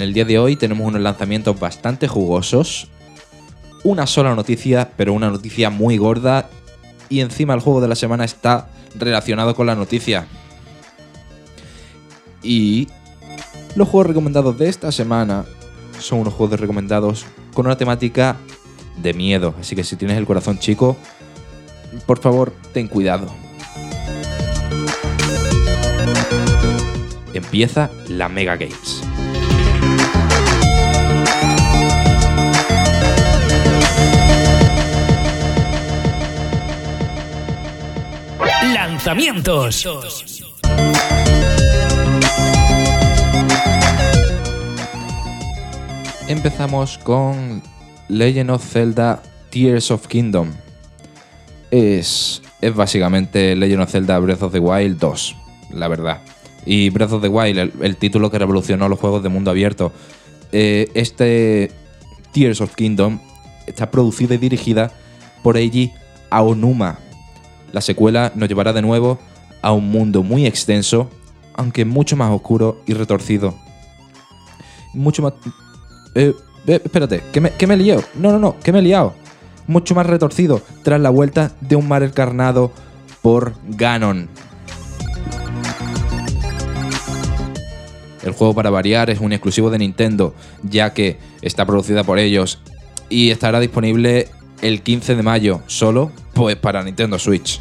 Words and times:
En 0.00 0.04
el 0.04 0.14
día 0.14 0.24
de 0.24 0.38
hoy 0.38 0.56
tenemos 0.56 0.88
unos 0.88 1.02
lanzamientos 1.02 1.60
bastante 1.60 2.08
jugosos. 2.08 2.88
Una 3.84 4.06
sola 4.06 4.34
noticia, 4.34 4.92
pero 4.96 5.12
una 5.12 5.28
noticia 5.28 5.68
muy 5.68 5.98
gorda. 5.98 6.48
Y 7.10 7.20
encima 7.20 7.52
el 7.52 7.60
juego 7.60 7.82
de 7.82 7.88
la 7.88 7.94
semana 7.94 8.24
está 8.24 8.70
relacionado 8.94 9.54
con 9.54 9.66
la 9.66 9.74
noticia. 9.74 10.26
Y 12.42 12.88
los 13.76 13.88
juegos 13.88 14.06
recomendados 14.06 14.56
de 14.56 14.70
esta 14.70 14.90
semana 14.90 15.44
son 15.98 16.20
unos 16.20 16.32
juegos 16.32 16.58
recomendados 16.58 17.26
con 17.52 17.66
una 17.66 17.76
temática 17.76 18.38
de 19.02 19.12
miedo. 19.12 19.54
Así 19.60 19.76
que 19.76 19.84
si 19.84 19.96
tienes 19.96 20.16
el 20.16 20.24
corazón 20.24 20.58
chico, 20.58 20.96
por 22.06 22.20
favor, 22.20 22.54
ten 22.72 22.88
cuidado. 22.88 23.26
Empieza 27.34 27.90
la 28.08 28.30
Mega 28.30 28.56
Games. 28.56 29.09
Empezamos 46.28 46.98
con 46.98 47.62
Legend 48.08 48.50
of 48.50 48.62
Zelda 48.62 49.22
Tears 49.50 49.90
of 49.90 50.06
Kingdom. 50.06 50.52
Es, 51.70 52.42
es 52.60 52.74
básicamente 52.74 53.56
Legend 53.56 53.82
of 53.82 53.90
Zelda 53.90 54.18
Breath 54.18 54.42
of 54.42 54.52
the 54.52 54.58
Wild 54.58 54.98
2, 54.98 55.36
la 55.72 55.88
verdad. 55.88 56.20
Y 56.66 56.90
Breath 56.90 57.12
of 57.12 57.22
the 57.22 57.28
Wild, 57.28 57.58
el, 57.58 57.72
el 57.80 57.96
título 57.96 58.30
que 58.30 58.38
revolucionó 58.38 58.86
los 58.90 58.98
juegos 58.98 59.22
de 59.22 59.30
mundo 59.30 59.50
abierto. 59.50 59.92
Eh, 60.52 60.90
este 60.92 61.70
Tears 62.32 62.60
of 62.60 62.74
Kingdom 62.74 63.18
está 63.66 63.90
producida 63.90 64.34
y 64.34 64.38
dirigida 64.38 64.92
por 65.42 65.56
Eiji 65.56 65.90
Aonuma. 66.28 66.98
La 67.72 67.80
secuela 67.80 68.32
nos 68.34 68.48
llevará 68.48 68.72
de 68.72 68.82
nuevo 68.82 69.18
a 69.62 69.72
un 69.72 69.90
mundo 69.90 70.22
muy 70.22 70.46
extenso, 70.46 71.10
aunque 71.54 71.84
mucho 71.84 72.16
más 72.16 72.30
oscuro 72.32 72.82
y 72.86 72.94
retorcido. 72.94 73.54
Mucho 74.94 75.22
más... 75.22 75.34
Eh, 76.14 76.34
eh, 76.66 76.80
espérate, 76.84 77.22
¿que 77.32 77.40
me, 77.40 77.50
que 77.52 77.66
me? 77.66 77.76
No, 77.76 78.32
no, 78.32 78.38
no, 78.38 78.58
que 78.58 78.72
me 78.72 78.80
he 78.80 78.82
liado. 78.82 79.14
Mucho 79.66 79.94
más 79.94 80.06
retorcido 80.06 80.60
tras 80.82 81.00
la 81.00 81.10
vuelta 81.10 81.52
de 81.60 81.76
un 81.76 81.86
mar 81.86 82.02
encarnado 82.02 82.72
por 83.22 83.54
Ganon. 83.68 84.28
El 88.22 88.32
juego 88.32 88.54
para 88.54 88.70
variar 88.70 89.08
es 89.10 89.20
un 89.20 89.32
exclusivo 89.32 89.70
de 89.70 89.78
Nintendo, 89.78 90.34
ya 90.62 90.92
que 90.92 91.18
está 91.40 91.64
producida 91.64 92.04
por 92.04 92.18
ellos 92.18 92.60
y 93.08 93.30
estará 93.30 93.60
disponible 93.60 94.28
el 94.60 94.82
15 94.82 95.16
de 95.16 95.22
mayo, 95.22 95.62
solo 95.66 96.12
pues 96.40 96.56
para 96.56 96.82
Nintendo 96.82 97.18
Switch. 97.18 97.60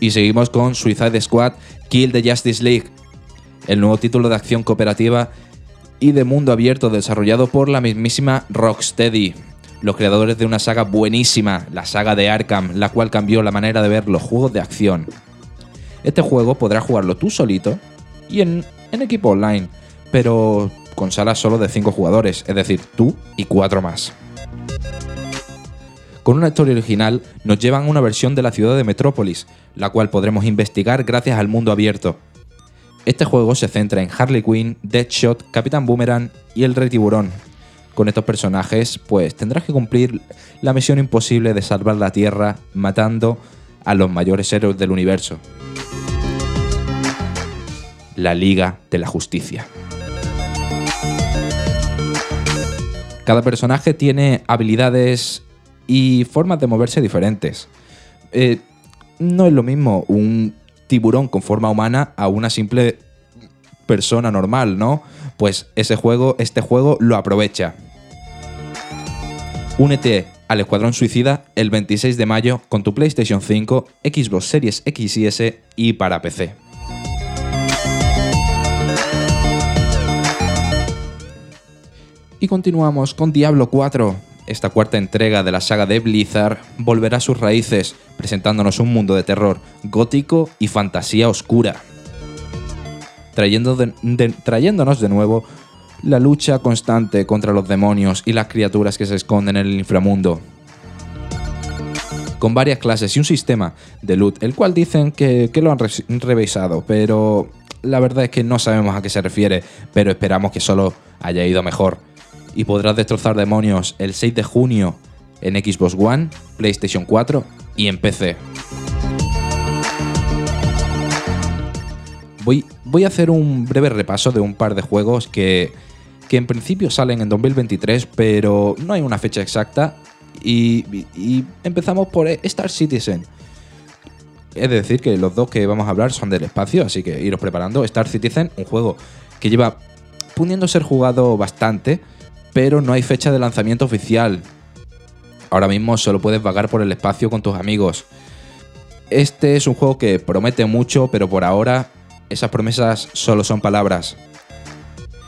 Y 0.00 0.10
seguimos 0.10 0.50
con 0.50 0.74
Suicide 0.74 1.20
Squad 1.20 1.52
Kill 1.88 2.10
the 2.10 2.28
Justice 2.28 2.60
League, 2.60 2.86
el 3.68 3.78
nuevo 3.78 3.98
título 3.98 4.28
de 4.28 4.34
acción 4.34 4.64
cooperativa 4.64 5.30
y 6.00 6.10
de 6.10 6.24
mundo 6.24 6.50
abierto 6.50 6.90
desarrollado 6.90 7.46
por 7.46 7.68
la 7.68 7.80
mismísima 7.80 8.46
Rocksteady, 8.48 9.34
los 9.80 9.94
creadores 9.94 10.38
de 10.38 10.44
una 10.44 10.58
saga 10.58 10.82
buenísima, 10.82 11.68
la 11.70 11.86
saga 11.86 12.16
de 12.16 12.28
Arkham, 12.28 12.72
la 12.74 12.88
cual 12.88 13.10
cambió 13.10 13.44
la 13.44 13.52
manera 13.52 13.80
de 13.80 13.88
ver 13.88 14.08
los 14.08 14.22
juegos 14.22 14.52
de 14.52 14.60
acción. 14.60 15.06
Este 16.02 16.20
juego 16.20 16.56
podrás 16.56 16.82
jugarlo 16.82 17.16
tú 17.16 17.30
solito 17.30 17.78
y 18.28 18.40
en, 18.40 18.64
equipo 18.90 19.28
online, 19.28 19.68
pero 20.10 20.68
con 20.96 21.12
salas 21.12 21.38
solo 21.38 21.58
de 21.58 21.68
5 21.68 21.92
jugadores, 21.92 22.44
es 22.48 22.54
decir, 22.56 22.80
tú 22.96 23.14
y 23.36 23.44
4 23.44 23.80
más. 23.80 24.12
Con 26.22 26.36
una 26.36 26.48
historia 26.48 26.72
original 26.72 27.20
nos 27.42 27.58
llevan 27.58 27.84
a 27.84 27.88
una 27.88 28.00
versión 28.00 28.34
de 28.34 28.42
la 28.42 28.52
ciudad 28.52 28.76
de 28.76 28.84
Metrópolis, 28.84 29.48
la 29.74 29.90
cual 29.90 30.08
podremos 30.08 30.44
investigar 30.44 31.02
gracias 31.02 31.38
al 31.38 31.48
mundo 31.48 31.72
abierto. 31.72 32.16
Este 33.04 33.24
juego 33.24 33.56
se 33.56 33.66
centra 33.66 34.02
en 34.02 34.10
Harley 34.16 34.42
Quinn, 34.42 34.76
Deadshot, 34.82 35.50
Capitán 35.50 35.84
Boomerang 35.84 36.30
y 36.54 36.62
el 36.62 36.76
Rey 36.76 36.88
Tiburón. 36.88 37.30
Con 37.94 38.06
estos 38.06 38.24
personajes, 38.24 38.98
pues 38.98 39.34
tendrás 39.34 39.64
que 39.64 39.72
cumplir 39.72 40.20
la 40.60 40.72
misión 40.72 41.00
imposible 41.00 41.54
de 41.54 41.62
salvar 41.62 41.96
la 41.96 42.12
Tierra 42.12 42.56
matando 42.72 43.38
a 43.84 43.94
los 43.94 44.08
mayores 44.08 44.52
héroes 44.52 44.78
del 44.78 44.92
universo. 44.92 45.38
La 48.14 48.34
Liga 48.34 48.78
de 48.92 48.98
la 48.98 49.08
Justicia. 49.08 49.66
Cada 53.24 53.42
personaje 53.42 53.94
tiene 53.94 54.44
habilidades 54.46 55.42
y 55.86 56.24
formas 56.24 56.60
de 56.60 56.66
moverse 56.66 57.00
diferentes. 57.00 57.68
Eh, 58.32 58.60
no 59.18 59.46
es 59.46 59.52
lo 59.52 59.62
mismo 59.62 60.04
un 60.08 60.54
tiburón 60.86 61.28
con 61.28 61.42
forma 61.42 61.70
humana 61.70 62.12
a 62.16 62.28
una 62.28 62.50
simple 62.50 62.98
persona 63.86 64.30
normal, 64.30 64.78
¿no? 64.78 65.02
Pues 65.36 65.66
ese 65.76 65.96
juego, 65.96 66.36
este 66.38 66.60
juego 66.60 66.96
lo 67.00 67.16
aprovecha. 67.16 67.74
Únete 69.78 70.26
al 70.48 70.60
Escuadrón 70.60 70.92
Suicida 70.92 71.44
el 71.54 71.70
26 71.70 72.16
de 72.16 72.26
mayo 72.26 72.60
con 72.68 72.82
tu 72.82 72.94
PlayStation 72.94 73.40
5, 73.40 73.86
Xbox 74.04 74.44
Series 74.44 74.82
X 74.84 75.16
y 75.16 75.26
S 75.26 75.60
y 75.76 75.94
para 75.94 76.20
PC. 76.20 76.54
Y 82.38 82.48
continuamos 82.48 83.14
con 83.14 83.32
Diablo 83.32 83.70
4. 83.70 84.31
Esta 84.46 84.70
cuarta 84.70 84.98
entrega 84.98 85.42
de 85.42 85.52
la 85.52 85.60
saga 85.60 85.86
de 85.86 86.00
Blizzard 86.00 86.58
volverá 86.78 87.18
a 87.18 87.20
sus 87.20 87.38
raíces, 87.38 87.94
presentándonos 88.16 88.80
un 88.80 88.92
mundo 88.92 89.14
de 89.14 89.22
terror 89.22 89.60
gótico 89.84 90.50
y 90.58 90.68
fantasía 90.68 91.28
oscura. 91.28 91.76
Trayéndonos 93.34 95.00
de 95.00 95.08
nuevo 95.08 95.44
la 96.02 96.18
lucha 96.18 96.58
constante 96.58 97.24
contra 97.26 97.52
los 97.52 97.68
demonios 97.68 98.22
y 98.26 98.32
las 98.32 98.48
criaturas 98.48 98.98
que 98.98 99.06
se 99.06 99.14
esconden 99.14 99.56
en 99.56 99.66
el 99.66 99.78
inframundo. 99.78 100.40
Con 102.40 102.54
varias 102.54 102.78
clases 102.78 103.16
y 103.16 103.20
un 103.20 103.24
sistema 103.24 103.74
de 104.02 104.16
loot, 104.16 104.42
el 104.42 104.56
cual 104.56 104.74
dicen 104.74 105.12
que, 105.12 105.50
que 105.52 105.62
lo 105.62 105.70
han 105.70 105.78
re- 105.78 105.88
revisado, 106.08 106.82
pero 106.84 107.48
la 107.82 108.00
verdad 108.00 108.24
es 108.24 108.30
que 108.30 108.42
no 108.42 108.58
sabemos 108.58 108.96
a 108.96 109.02
qué 109.02 109.08
se 109.08 109.22
refiere, 109.22 109.62
pero 109.94 110.10
esperamos 110.10 110.50
que 110.50 110.58
solo 110.58 110.92
haya 111.20 111.46
ido 111.46 111.62
mejor. 111.62 111.98
Y 112.54 112.64
podrás 112.64 112.96
destrozar 112.96 113.36
demonios 113.36 113.94
el 113.98 114.14
6 114.14 114.34
de 114.34 114.42
junio 114.42 114.96
en 115.40 115.54
Xbox 115.56 115.94
One, 115.98 116.28
PlayStation 116.56 117.04
4 117.04 117.44
y 117.76 117.86
en 117.88 117.98
PC. 117.98 118.36
Voy, 122.44 122.64
voy 122.84 123.04
a 123.04 123.08
hacer 123.08 123.30
un 123.30 123.66
breve 123.66 123.88
repaso 123.88 124.32
de 124.32 124.40
un 124.40 124.54
par 124.54 124.74
de 124.74 124.82
juegos 124.82 125.28
que, 125.28 125.72
que 126.28 126.36
en 126.36 126.46
principio 126.46 126.90
salen 126.90 127.20
en 127.20 127.28
2023, 127.28 128.06
pero 128.06 128.74
no 128.84 128.92
hay 128.94 129.00
una 129.00 129.18
fecha 129.18 129.40
exacta. 129.40 129.96
Y, 130.42 130.84
y- 130.92 131.06
y 131.14 131.44
empezamos 131.62 132.08
por 132.08 132.26
Star 132.28 132.68
Citizen. 132.70 133.24
Es 134.54 134.68
decir, 134.68 135.00
que 135.00 135.16
los 135.16 135.34
dos 135.34 135.48
que 135.48 135.64
vamos 135.66 135.86
a 135.86 135.90
hablar 135.90 136.12
son 136.12 136.30
del 136.30 136.42
espacio, 136.42 136.84
así 136.84 137.02
que 137.02 137.22
iros 137.22 137.40
preparando. 137.40 137.84
Star 137.84 138.08
Citizen, 138.08 138.50
un 138.56 138.64
juego 138.64 138.96
que 139.40 139.48
lleva 139.48 139.78
pudiendo 140.34 140.66
ser 140.66 140.82
jugado 140.82 141.36
bastante, 141.36 142.00
pero 142.52 142.80
no 142.80 142.92
hay 142.92 143.02
fecha 143.02 143.32
de 143.32 143.38
lanzamiento 143.38 143.84
oficial. 143.84 144.42
Ahora 145.50 145.68
mismo 145.68 145.96
solo 145.98 146.20
puedes 146.20 146.42
vagar 146.42 146.68
por 146.68 146.82
el 146.82 146.92
espacio 146.92 147.30
con 147.30 147.42
tus 147.42 147.56
amigos. 147.56 148.04
Este 149.10 149.56
es 149.56 149.66
un 149.66 149.74
juego 149.74 149.98
que 149.98 150.18
promete 150.18 150.64
mucho, 150.64 151.08
pero 151.08 151.28
por 151.28 151.44
ahora 151.44 151.90
esas 152.30 152.50
promesas 152.50 153.08
solo 153.12 153.44
son 153.44 153.60
palabras. 153.60 154.16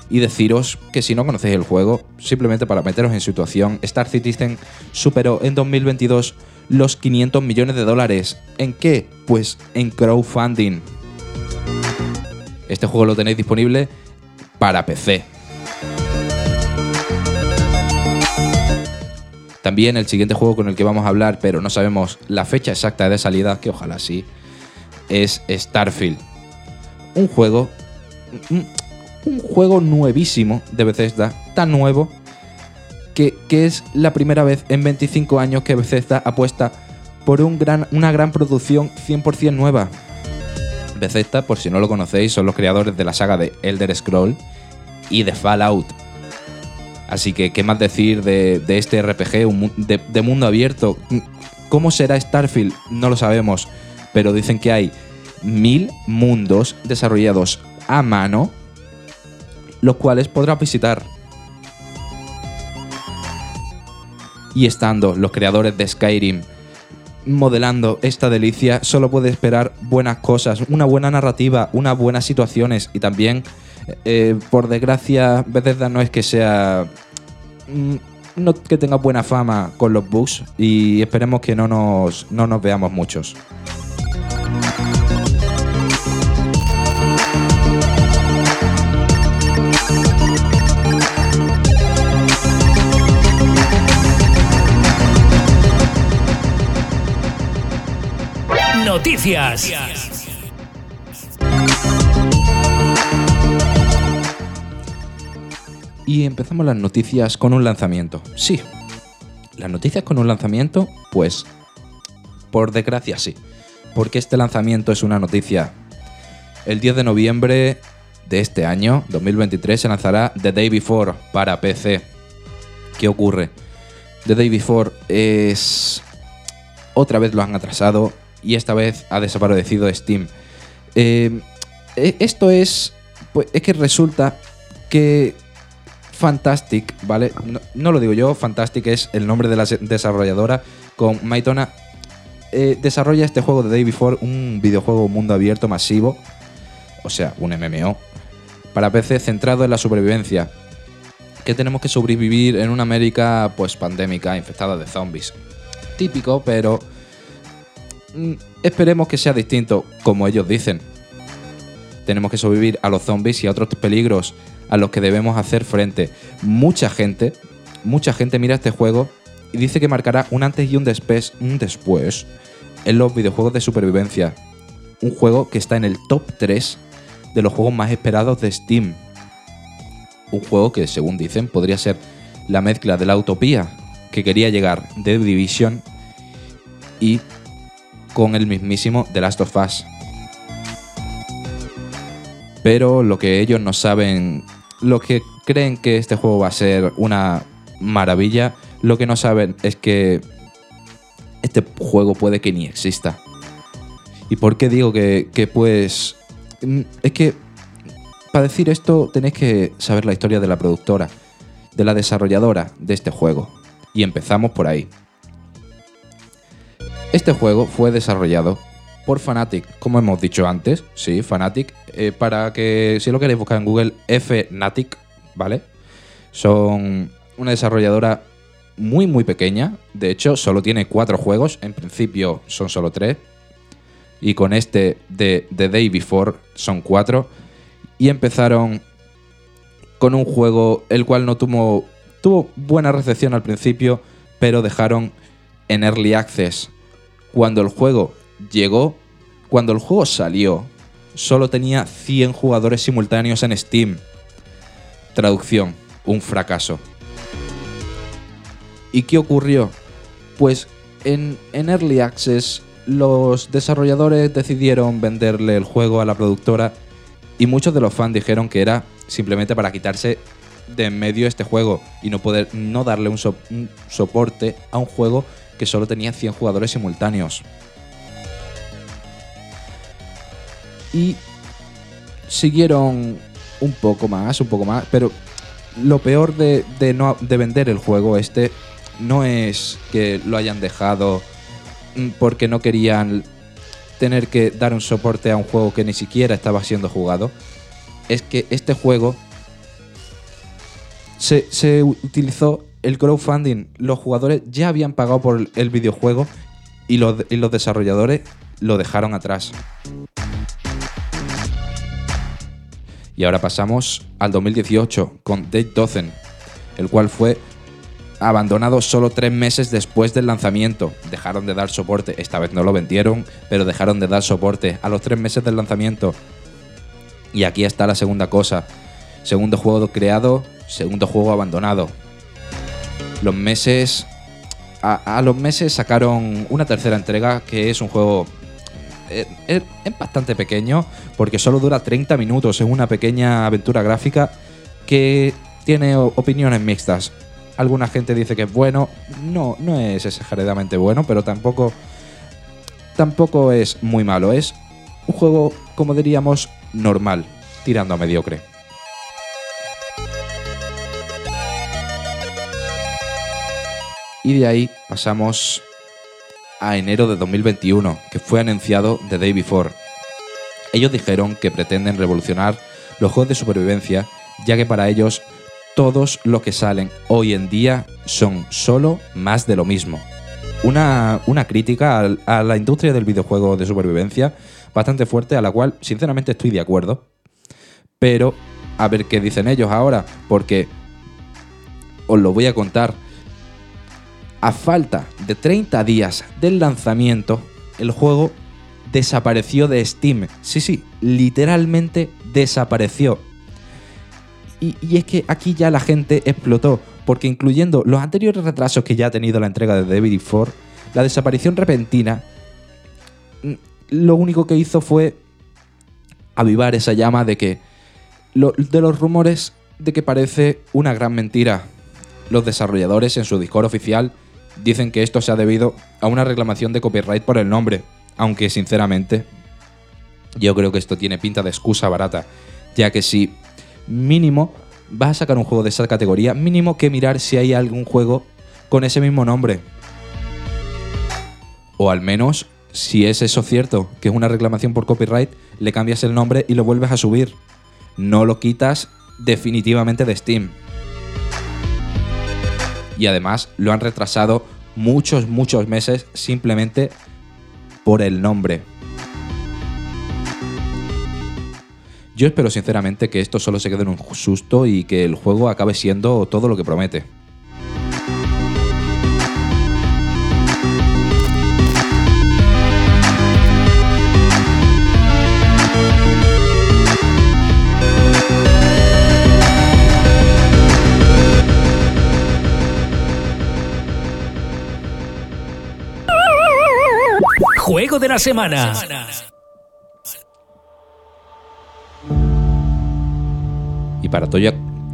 Y 0.08 0.20
deciros 0.20 0.78
que 0.92 1.02
si 1.02 1.14
no 1.14 1.26
conocéis 1.26 1.54
el 1.54 1.62
juego, 1.62 2.02
simplemente 2.18 2.66
para 2.66 2.82
meteros 2.82 3.12
en 3.12 3.20
situación, 3.20 3.78
Star 3.82 4.08
Citizen 4.08 4.58
superó 4.92 5.40
en 5.42 5.54
2022 5.54 6.34
los 6.68 6.96
500 6.96 7.42
millones 7.42 7.76
de 7.76 7.84
dólares. 7.84 8.38
¿En 8.58 8.72
qué? 8.72 9.06
Pues 9.26 9.58
en 9.74 9.90
crowdfunding. 9.90 10.80
Este 12.68 12.86
juego 12.86 13.06
lo 13.06 13.16
tenéis 13.16 13.36
disponible 13.36 13.88
para 14.58 14.86
PC. 14.86 15.24
También 19.64 19.96
el 19.96 20.06
siguiente 20.06 20.34
juego 20.34 20.56
con 20.56 20.68
el 20.68 20.74
que 20.74 20.84
vamos 20.84 21.06
a 21.06 21.08
hablar, 21.08 21.38
pero 21.40 21.62
no 21.62 21.70
sabemos 21.70 22.18
la 22.28 22.44
fecha 22.44 22.72
exacta 22.72 23.08
de 23.08 23.16
salida, 23.16 23.60
que 23.62 23.70
ojalá 23.70 23.98
sí, 23.98 24.26
es 25.08 25.40
Starfield. 25.48 26.18
Un 27.14 27.28
juego. 27.28 27.70
Un, 28.50 28.66
juego 29.40 29.80
nuevísimo 29.80 30.60
de 30.70 30.84
Bethesda, 30.84 31.32
tan 31.54 31.70
nuevo, 31.70 32.10
que, 33.14 33.32
que, 33.48 33.64
es 33.64 33.82
la 33.94 34.12
primera 34.12 34.44
vez 34.44 34.66
en 34.68 34.84
25 34.84 35.40
años 35.40 35.62
que 35.62 35.74
Bethesda 35.74 36.22
apuesta 36.26 36.70
por 37.24 37.40
un 37.40 37.58
gran, 37.58 37.88
una 37.90 38.12
gran 38.12 38.32
producción 38.32 38.90
100% 38.90 39.50
nueva. 39.54 39.88
Bethesda, 41.00 41.40
por 41.40 41.58
si 41.58 41.70
no 41.70 41.80
lo 41.80 41.88
conocéis, 41.88 42.34
son 42.34 42.44
los 42.44 42.54
creadores 42.54 42.98
de 42.98 43.04
la 43.04 43.14
saga 43.14 43.38
de 43.38 43.54
Elder 43.62 43.96
Scroll 43.96 44.36
y 45.08 45.22
de 45.22 45.32
Fallout. 45.32 46.03
Así 47.08 47.32
que, 47.32 47.52
¿qué 47.52 47.62
más 47.62 47.78
decir 47.78 48.22
de, 48.22 48.62
este 48.68 49.02
RPG 49.02 49.48
de, 49.76 50.00
de 50.08 50.22
mundo 50.22 50.46
abierto? 50.46 50.96
¿Cómo 51.68 51.90
será 51.90 52.20
Starfield? 52.20 52.72
No 52.90 53.10
lo 53.10 53.16
sabemos, 53.16 53.68
pero 54.12 54.32
dicen 54.32 54.58
que 54.58 54.72
hay 54.72 54.92
mil 55.42 55.90
mundos 56.06 56.76
desarrollados 56.84 57.60
a 57.86 58.02
mano, 58.02 58.50
los 59.80 59.96
cuales 59.96 60.28
podrás 60.28 60.58
visitar. 60.58 61.02
Y 64.54 64.66
estando 64.66 65.14
los 65.16 65.32
creadores 65.32 65.76
de 65.76 65.86
Skyrim 65.86 66.42
modelando 67.26 67.98
esta 68.02 68.30
delicia, 68.30 68.80
solo 68.82 69.10
puede 69.10 69.30
esperar 69.30 69.74
buenas 69.82 70.18
cosas, 70.18 70.62
una 70.68 70.84
buena 70.84 71.10
narrativa, 71.10 71.70
unas 71.72 71.96
buenas 71.96 72.24
situaciones 72.24 72.90
y 72.92 73.00
también, 73.00 73.44
eh, 74.04 74.38
por 74.50 74.68
desgracia, 74.68 75.44
Bethesda 75.46 75.88
no 75.88 76.00
es 76.00 76.10
que 76.10 76.22
sea... 76.22 76.86
Mm, 77.68 77.96
no 78.36 78.52
que 78.52 78.76
tenga 78.76 78.96
buena 78.96 79.22
fama 79.22 79.70
con 79.76 79.92
los 79.92 80.08
bugs 80.08 80.42
y 80.58 81.00
esperemos 81.00 81.40
que 81.40 81.54
no 81.54 81.68
nos, 81.68 82.26
no 82.30 82.46
nos 82.46 82.60
veamos 82.60 82.90
muchos. 82.90 83.36
Noticias. 98.84 100.03
Y 106.06 106.24
empezamos 106.24 106.66
las 106.66 106.76
noticias 106.76 107.36
con 107.36 107.52
un 107.52 107.64
lanzamiento. 107.64 108.22
Sí, 108.36 108.60
las 109.56 109.70
noticias 109.70 110.04
con 110.04 110.18
un 110.18 110.26
lanzamiento, 110.26 110.88
pues 111.12 111.46
por 112.50 112.72
desgracia 112.72 113.18
sí. 113.18 113.34
Porque 113.94 114.18
este 114.18 114.36
lanzamiento 114.36 114.92
es 114.92 115.02
una 115.02 115.18
noticia. 115.18 115.72
El 116.66 116.80
10 116.80 116.96
de 116.96 117.04
noviembre 117.04 117.78
de 118.28 118.40
este 118.40 118.66
año, 118.66 119.04
2023, 119.08 119.80
se 119.80 119.88
lanzará 119.88 120.32
The 120.40 120.52
Day 120.52 120.68
Before 120.68 121.14
para 121.32 121.60
PC. 121.60 122.00
¿Qué 122.98 123.08
ocurre? 123.08 123.50
The 124.26 124.34
Day 124.34 124.48
Before 124.48 124.90
es... 125.08 126.02
Otra 126.94 127.18
vez 127.18 127.34
lo 127.34 127.42
han 127.42 127.54
atrasado 127.54 128.12
y 128.42 128.54
esta 128.54 128.74
vez 128.74 129.04
ha 129.10 129.20
desaparecido 129.20 129.92
Steam. 129.92 130.28
Eh, 130.94 131.40
esto 131.96 132.50
es... 132.50 132.92
Pues 133.32 133.48
es 133.52 133.62
que 133.62 133.72
resulta 133.72 134.36
que 134.90 135.34
Fantastic, 136.24 136.94
¿vale? 137.02 137.32
No, 137.74 137.92
lo 137.92 138.00
digo 138.00 138.14
yo, 138.14 138.34
Fantastic 138.34 138.86
es 138.86 139.10
el 139.12 139.26
nombre 139.26 139.46
de 139.46 139.56
la 139.56 139.66
desarrolladora. 139.66 140.62
Con 140.96 141.20
Maitona 141.22 141.68
eh, 142.50 142.78
desarrolla 142.80 143.26
este 143.26 143.42
juego 143.42 143.62
de 143.62 143.68
Day 143.68 143.84
Before, 143.84 144.16
un 144.22 144.60
videojuego 144.62 145.06
mundo 145.06 145.34
abierto 145.34 145.68
masivo, 145.68 146.16
o 147.02 147.10
sea, 147.10 147.34
un 147.36 147.50
MMO, 147.50 147.98
para 148.72 148.88
PC 148.88 149.18
centrado 149.18 149.64
en 149.64 149.70
la 149.70 149.76
supervivencia. 149.76 150.50
Que 151.44 151.52
tenemos 151.52 151.82
que 151.82 151.90
sobrevivir 151.90 152.56
en 152.56 152.70
una 152.70 152.84
América 152.84 153.52
pues 153.54 153.76
pandémica, 153.76 154.34
infectada 154.34 154.78
de 154.78 154.86
zombies. 154.86 155.34
Típico, 155.98 156.42
pero 156.42 156.78
mm, 158.14 158.32
esperemos 158.62 159.08
que 159.08 159.18
sea 159.18 159.34
distinto, 159.34 159.84
como 160.02 160.26
ellos 160.26 160.48
dicen. 160.48 160.80
Tenemos 162.06 162.30
que 162.30 162.38
sobrevivir 162.38 162.78
a 162.80 162.88
los 162.88 163.02
zombies 163.02 163.44
y 163.44 163.46
a 163.46 163.50
otros 163.50 163.68
peligros 163.78 164.34
a 164.68 164.76
los 164.76 164.90
que 164.90 165.00
debemos 165.00 165.36
hacer 165.36 165.64
frente. 165.64 166.10
Mucha 166.42 166.90
gente, 166.90 167.32
mucha 167.84 168.12
gente 168.12 168.38
mira 168.38 168.56
este 168.56 168.70
juego 168.70 169.08
y 169.52 169.58
dice 169.58 169.80
que 169.80 169.88
marcará 169.88 170.26
un 170.30 170.42
antes 170.42 170.70
y 170.70 170.76
un 170.76 170.84
después, 170.84 171.32
un 171.40 171.58
después 171.58 172.26
en 172.84 172.98
los 172.98 173.14
videojuegos 173.14 173.52
de 173.52 173.60
supervivencia. 173.60 174.34
Un 175.00 175.14
juego 175.14 175.48
que 175.48 175.58
está 175.58 175.76
en 175.76 175.84
el 175.84 175.96
top 176.08 176.22
3 176.38 176.78
de 177.34 177.42
los 177.42 177.52
juegos 177.52 177.74
más 177.74 177.90
esperados 177.90 178.40
de 178.40 178.50
Steam. 178.50 178.94
Un 180.30 180.40
juego 180.40 180.72
que, 180.72 180.86
según 180.86 181.16
dicen, 181.16 181.48
podría 181.48 181.78
ser 181.78 181.96
la 182.48 182.60
mezcla 182.60 182.96
de 182.96 183.06
la 183.06 183.16
utopía 183.16 183.68
que 184.10 184.22
quería 184.22 184.48
llegar 184.48 184.88
de 184.96 185.18
Division 185.18 185.82
y 187.00 187.20
con 188.12 188.34
el 188.36 188.46
mismísimo 188.46 189.06
The 189.12 189.20
Last 189.20 189.40
of 189.40 189.56
Us. 189.56 189.84
Pero 192.62 193.02
lo 193.02 193.18
que 193.18 193.40
ellos 193.40 193.60
no 193.60 193.72
saben, 193.72 194.44
lo 194.80 195.00
que 195.00 195.22
creen 195.44 195.76
que 195.76 195.96
este 195.96 196.16
juego 196.16 196.38
va 196.38 196.48
a 196.48 196.52
ser 196.52 196.92
una 196.96 197.44
maravilla, 197.80 198.54
lo 198.82 198.98
que 198.98 199.06
no 199.06 199.16
saben 199.16 199.56
es 199.62 199.76
que 199.76 200.20
este 201.42 201.64
juego 201.78 202.14
puede 202.14 202.40
que 202.40 202.52
ni 202.52 202.66
exista. 202.66 203.18
¿Y 204.30 204.36
por 204.36 204.56
qué 204.56 204.68
digo 204.68 204.92
que, 204.92 205.28
que 205.32 205.46
pues... 205.46 206.16
Es 207.02 207.12
que 207.12 207.34
para 208.32 208.44
decir 208.44 208.68
esto 208.68 209.10
tenéis 209.12 209.34
que 209.34 209.72
saber 209.78 210.04
la 210.04 210.12
historia 210.12 210.40
de 210.40 210.46
la 210.46 210.58
productora, 210.58 211.08
de 211.76 211.84
la 211.84 211.94
desarrolladora 211.94 212.72
de 212.78 212.94
este 212.94 213.10
juego. 213.10 213.50
Y 213.92 214.02
empezamos 214.02 214.50
por 214.52 214.66
ahí. 214.66 214.88
Este 217.12 217.32
juego 217.32 217.66
fue 217.66 217.92
desarrollado 217.92 218.58
por 219.04 219.18
Fanatic, 219.18 219.78
como 219.78 219.98
hemos 219.98 220.20
dicho 220.20 220.46
antes, 220.46 220.84
sí, 220.94 221.22
Fanatic, 221.22 221.74
eh, 221.92 222.12
para 222.12 222.52
que 222.52 222.98
si 223.00 223.10
lo 223.10 223.20
queréis 223.20 223.38
buscar 223.38 223.58
en 223.58 223.64
Google, 223.64 223.92
Fnatic, 224.08 224.96
¿vale? 225.34 225.62
Son 226.30 227.10
una 227.36 227.50
desarrolladora 227.50 228.22
muy 228.76 229.06
muy 229.06 229.24
pequeña, 229.24 229.76
de 229.92 230.10
hecho 230.10 230.36
solo 230.36 230.62
tiene 230.62 230.86
cuatro 230.86 231.18
juegos, 231.18 231.58
en 231.62 231.72
principio 231.72 232.40
son 232.46 232.68
solo 232.68 232.90
tres, 232.90 233.16
y 234.20 234.34
con 234.34 234.52
este 234.52 234.98
de 235.08 235.46
The 235.54 235.68
Day 235.68 235.88
Before 235.88 236.32
son 236.54 236.80
cuatro, 236.80 237.28
y 237.98 238.08
empezaron 238.08 238.80
con 239.98 240.14
un 240.14 240.24
juego 240.24 240.84
el 240.88 241.04
cual 241.04 241.24
no 241.24 241.36
tuvo, 241.36 241.84
tuvo 242.20 242.48
buena 242.56 242.90
recepción 242.90 243.34
al 243.34 243.42
principio, 243.42 244.00
pero 244.38 244.62
dejaron 244.62 245.12
en 245.68 245.84
Early 245.84 246.14
Access. 246.14 246.70
Cuando 247.32 247.60
el 247.60 247.68
juego 247.68 248.12
llegó, 248.50 248.96
cuando 249.48 249.72
el 249.72 249.78
juego 249.78 250.06
salió, 250.06 250.64
solo 251.14 251.48
tenía 251.48 251.86
100 251.86 252.32
jugadores 252.32 252.82
simultáneos 252.82 253.42
en 253.42 253.56
Steam. 253.56 253.98
Traducción, 255.14 255.74
un 256.04 256.20
fracaso. 256.20 256.78
¿Y 258.92 259.02
qué 259.02 259.18
ocurrió? 259.18 259.70
Pues 260.38 260.68
en, 261.04 261.38
Early 261.52 262.00
Access 262.00 262.62
los 262.86 263.50
desarrolladores 263.50 264.32
decidieron 264.34 265.00
venderle 265.00 265.56
el 265.56 265.64
juego 265.64 266.00
a 266.00 266.04
la 266.04 266.14
productora 266.14 266.72
y 267.38 267.46
muchos 267.46 267.74
de 267.74 267.80
los 267.80 267.94
fans 267.94 268.14
dijeron 268.14 268.48
que 268.48 268.62
era 268.62 268.84
simplemente 269.06 269.56
para 269.56 269.72
quitarse 269.72 270.18
de 270.68 270.84
en 270.84 270.98
medio 270.98 271.26
este 271.26 271.44
juego 271.44 271.82
y 272.02 272.10
no 272.10 272.18
poder 272.20 272.48
no 272.52 272.84
darle 272.84 273.08
un, 273.08 273.18
un 273.50 273.68
soporte 273.88 274.56
a 274.70 274.78
un 274.78 274.86
juego 274.86 275.24
que 275.58 275.66
solo 275.66 275.86
tenía 275.86 276.12
100 276.12 276.32
jugadores 276.32 276.70
simultáneos. 276.70 277.42
Y 280.94 281.16
siguieron 282.28 283.18
un 283.60 283.72
poco 283.72 284.08
más, 284.08 284.40
un 284.40 284.46
poco 284.46 284.64
más, 284.64 284.84
pero 284.90 285.12
lo 285.82 285.98
peor 285.98 286.36
de, 286.36 286.64
de 286.78 286.94
no, 286.94 287.16
de 287.20 287.36
vender 287.36 287.68
el 287.68 287.78
juego 287.78 288.16
este 288.16 288.50
no 289.00 289.24
es 289.24 289.78
que 289.90 290.20
lo 290.24 290.36
hayan 290.36 290.60
dejado 290.60 291.20
mm, 291.96 292.10
porque 292.18 292.48
no 292.48 292.60
querían 292.60 293.24
tener 293.98 294.28
que 294.28 294.50
dar 294.50 294.72
un 294.72 294.80
soporte 294.80 295.30
a 295.30 295.36
un 295.36 295.44
juego 295.44 295.72
que 295.72 295.84
ni 295.84 295.92
siquiera 295.92 296.34
estaba 296.34 296.62
siendo 296.62 296.88
jugado. 296.88 297.30
Es 298.08 298.22
que 298.22 298.46
este 298.50 298.74
juego 298.74 299.16
se, 301.18 301.46
se 301.50 301.82
utilizó 301.82 302.64
el 302.82 302.98
crowdfunding. 302.98 303.66
Los 303.76 303.98
jugadores 303.98 304.42
ya 304.50 304.68
habían 304.68 304.92
pagado 304.92 305.20
por 305.20 305.48
el 305.54 305.70
videojuego 305.70 306.26
y 306.86 306.98
los, 306.98 307.24
y 307.30 307.36
los 307.36 307.50
desarrolladores 307.50 308.22
lo 308.60 308.76
dejaron 308.78 309.14
atrás. 309.14 309.52
Y 313.16 313.24
ahora 313.24 313.40
pasamos 313.40 314.06
al 314.18 314.32
2018 314.32 315.18
con 315.22 315.44
Date 315.44 315.70
Dozen, 315.74 316.12
el 316.76 316.88
cual 316.88 317.08
fue 317.08 317.38
abandonado 318.18 318.80
solo 318.80 319.10
tres 319.10 319.30
meses 319.30 319.70
después 319.70 320.14
del 320.14 320.26
lanzamiento. 320.26 320.92
Dejaron 321.10 321.46
de 321.46 321.54
dar 321.54 321.70
soporte, 321.70 322.20
esta 322.20 322.38
vez 322.38 322.52
no 322.52 322.62
lo 322.62 322.72
vendieron, 322.72 323.24
pero 323.48 323.64
dejaron 323.64 324.00
de 324.00 324.08
dar 324.08 324.22
soporte 324.22 324.78
a 324.82 324.88
los 324.88 325.00
tres 325.00 325.18
meses 325.18 325.44
del 325.44 325.56
lanzamiento. 325.56 326.14
Y 327.32 327.44
aquí 327.44 327.64
está 327.64 327.86
la 327.86 327.94
segunda 327.94 328.28
cosa. 328.28 328.66
Segundo 329.22 329.56
juego 329.56 329.88
creado, 329.88 330.42
segundo 330.66 331.06
juego 331.06 331.32
abandonado. 331.32 331.88
Los 333.22 333.34
meses... 333.34 334.06
A, 334.86 335.16
a 335.16 335.22
los 335.22 335.34
meses 335.34 335.72
sacaron 335.72 336.46
una 336.50 336.66
tercera 336.66 336.96
entrega 336.96 337.40
que 337.40 337.70
es 337.70 337.80
un 337.80 337.88
juego 337.88 338.26
es, 339.10 339.62
bastante 339.98 340.34
pequeño 340.34 340.84
porque 341.16 341.38
solo 341.38 341.60
dura 341.60 341.80
30 341.80 342.16
minutos. 342.16 342.60
Es 342.60 342.66
una 342.66 342.86
pequeña 342.86 343.46
aventura 343.46 343.82
gráfica 343.82 344.32
que 344.86 345.32
tiene 345.64 345.96
opiniones 345.96 346.60
mixtas. 346.60 347.12
Alguna 347.56 347.86
gente 347.86 348.14
dice 348.14 348.34
que 348.34 348.42
es 348.42 348.52
bueno. 348.52 348.88
No, 349.22 349.56
no 349.60 349.78
es 349.78 350.06
exageradamente 350.06 350.76
bueno, 350.76 351.04
pero 351.04 351.22
tampoco, 351.22 351.72
tampoco 352.96 353.52
es 353.52 353.82
muy 353.82 354.04
malo. 354.04 354.32
Es 354.32 354.54
un 355.06 355.14
juego, 355.14 355.52
como 355.74 355.94
diríamos, 355.94 356.48
normal, 356.72 357.24
tirando 357.64 357.94
a 357.94 357.96
mediocre. 357.96 358.40
Y 364.24 364.38
de 364.38 364.46
ahí 364.46 364.70
pasamos 364.88 365.62
a 366.68 366.76
enero 366.76 367.06
de 367.06 367.16
2021, 367.16 367.98
que 368.10 368.18
fue 368.18 368.40
anunciado 368.40 368.98
The 369.08 369.18
Day 369.18 369.32
Before. 369.32 369.70
Ellos 370.72 370.90
dijeron 370.90 371.36
que 371.40 371.50
pretenden 371.50 371.98
revolucionar 371.98 372.56
los 373.00 373.12
juegos 373.12 373.28
de 373.28 373.34
supervivencia, 373.34 374.06
ya 374.46 374.56
que 374.56 374.66
para 374.66 374.88
ellos 374.88 375.22
todos 375.76 376.20
los 376.24 376.42
que 376.42 376.52
salen 376.52 376.90
hoy 377.08 377.34
en 377.34 377.48
día 377.48 377.86
son 378.06 378.46
solo 378.50 379.00
más 379.14 379.46
de 379.46 379.56
lo 379.56 379.64
mismo. 379.64 380.00
Una, 380.62 381.20
una 381.26 381.46
crítica 381.46 382.16
a 382.26 382.42
la 382.42 382.56
industria 382.56 382.92
del 382.92 383.04
videojuego 383.04 383.56
de 383.56 383.66
supervivencia 383.66 384.34
bastante 384.72 385.06
fuerte, 385.06 385.36
a 385.36 385.42
la 385.42 385.50
cual 385.50 385.74
sinceramente 385.80 386.32
estoy 386.32 386.50
de 386.50 386.60
acuerdo. 386.60 387.04
Pero 387.98 388.34
a 388.78 388.88
ver 388.88 389.04
qué 389.04 389.20
dicen 389.20 389.48
ellos 389.48 389.70
ahora, 389.70 390.04
porque 390.28 390.66
os 392.06 392.18
lo 392.18 392.32
voy 392.32 392.46
a 392.46 392.54
contar. 392.54 392.94
A 394.44 394.52
falta 394.52 395.06
de 395.26 395.34
30 395.34 395.82
días 395.84 396.22
del 396.38 396.58
lanzamiento, 396.58 397.40
el 397.78 397.90
juego 397.90 398.30
desapareció 398.92 399.68
de 399.68 399.82
Steam. 399.82 400.26
Sí, 400.42 400.60
sí, 400.60 400.84
literalmente 401.00 402.10
desapareció. 402.34 403.18
Y, 404.60 404.76
es 404.98 405.04
que 405.04 405.24
aquí 405.28 405.54
ya 405.54 405.70
la 405.70 405.80
gente 405.80 406.22
explotó, 406.26 406.78
porque 407.06 407.26
incluyendo 407.26 407.84
los 407.86 408.02
anteriores 408.02 408.44
retrasos 408.44 408.84
que 408.84 408.96
ya 408.96 409.06
ha 409.06 409.10
tenido 409.10 409.40
la 409.40 409.46
entrega 409.46 409.76
de 409.76 409.94
David 409.94 410.20
4, 410.30 410.52
la 410.92 411.02
desaparición 411.02 411.56
repentina 411.56 412.22
mm, 413.42 413.54
lo 413.92 414.14
único 414.14 414.46
que 414.46 414.56
hizo 414.56 414.82
fue 414.82 415.16
avivar 416.34 416.74
esa 416.74 416.92
llama 416.92 417.24
de 417.24 417.38
que 417.38 417.60
de 418.34 418.80
los 418.82 418.98
rumores 418.98 419.54
de 419.78 419.94
que 419.94 420.02
parece 420.02 420.60
una 420.74 420.92
gran 420.92 421.14
mentira. 421.14 421.64
Los 422.28 422.44
desarrolladores 422.44 423.16
en 423.16 423.24
su 423.24 423.38
Discord 423.38 423.64
oficial 423.64 424.12
dicen 424.62 424.90
que 424.90 425.02
esto 425.02 425.20
se 425.20 425.32
ha 425.32 425.36
debido 425.36 425.74
a 426.00 426.06
una 426.06 426.24
reclamación 426.24 426.72
de 426.72 426.80
copyright 426.80 427.22
por 427.22 427.38
el 427.38 427.48
nombre, 427.48 427.82
aunque 428.16 428.50
sinceramente 428.50 429.24
yo 430.36 430.54
creo 430.54 430.72
que 430.72 430.78
esto 430.78 430.96
tiene 430.96 431.18
pinta 431.18 431.42
de 431.42 431.50
excusa 431.50 431.88
barata, 431.88 432.26
ya 432.76 432.90
que 432.90 433.02
si 433.02 433.34
mínimo 433.86 434.52
vas 434.90 435.10
a 435.10 435.14
sacar 435.14 435.38
un 435.38 435.44
juego 435.44 435.62
de 435.62 435.68
esa 435.70 435.86
categoría, 435.86 436.34
mínimo 436.34 436.76
que 436.76 436.90
mirar 436.90 437.20
si 437.20 437.36
hay 437.36 437.52
algún 437.52 437.84
juego 437.84 438.24
con 438.68 438.84
ese 438.84 439.00
mismo 439.00 439.24
nombre. 439.24 439.60
O 441.76 441.90
al 441.90 442.00
menos, 442.00 442.46
si 442.72 443.06
es 443.06 443.22
eso 443.22 443.42
cierto, 443.42 443.88
que 444.00 444.08
es 444.08 444.14
una 444.14 444.28
reclamación 444.28 444.74
por 444.74 444.86
copyright, 444.86 445.30
le 445.58 445.72
cambias 445.72 446.04
el 446.04 446.14
nombre 446.14 446.44
y 446.48 446.54
lo 446.54 446.64
vuelves 446.64 446.90
a 446.92 446.96
subir. 446.96 447.34
No 447.96 448.24
lo 448.24 448.40
quitas 448.40 448.88
definitivamente 449.18 450.04
de 450.04 450.16
Steam. 450.16 450.50
Y 452.98 453.06
además 453.06 453.48
lo 453.56 453.72
han 453.72 453.80
retrasado 453.80 454.44
muchos, 454.76 455.28
muchos 455.28 455.68
meses 455.68 456.06
simplemente 456.14 456.90
por 457.84 458.02
el 458.02 458.20
nombre. 458.22 458.62
Yo 462.16 462.28
espero 462.28 462.48
sinceramente 462.48 463.10
que 463.10 463.20
esto 463.20 463.40
solo 463.40 463.58
se 463.58 463.70
quede 463.70 463.82
en 463.82 463.88
un 463.88 463.98
susto 464.14 464.66
y 464.66 464.84
que 464.84 465.04
el 465.04 465.16
juego 465.16 465.48
acabe 465.48 465.74
siendo 465.74 466.26
todo 466.26 466.46
lo 466.46 466.56
que 466.56 466.64
promete. 466.64 467.04
La 488.08 488.18
semana. 488.18 488.72
Y 494.02 494.08
para 494.08 494.28
to- 494.28 494.38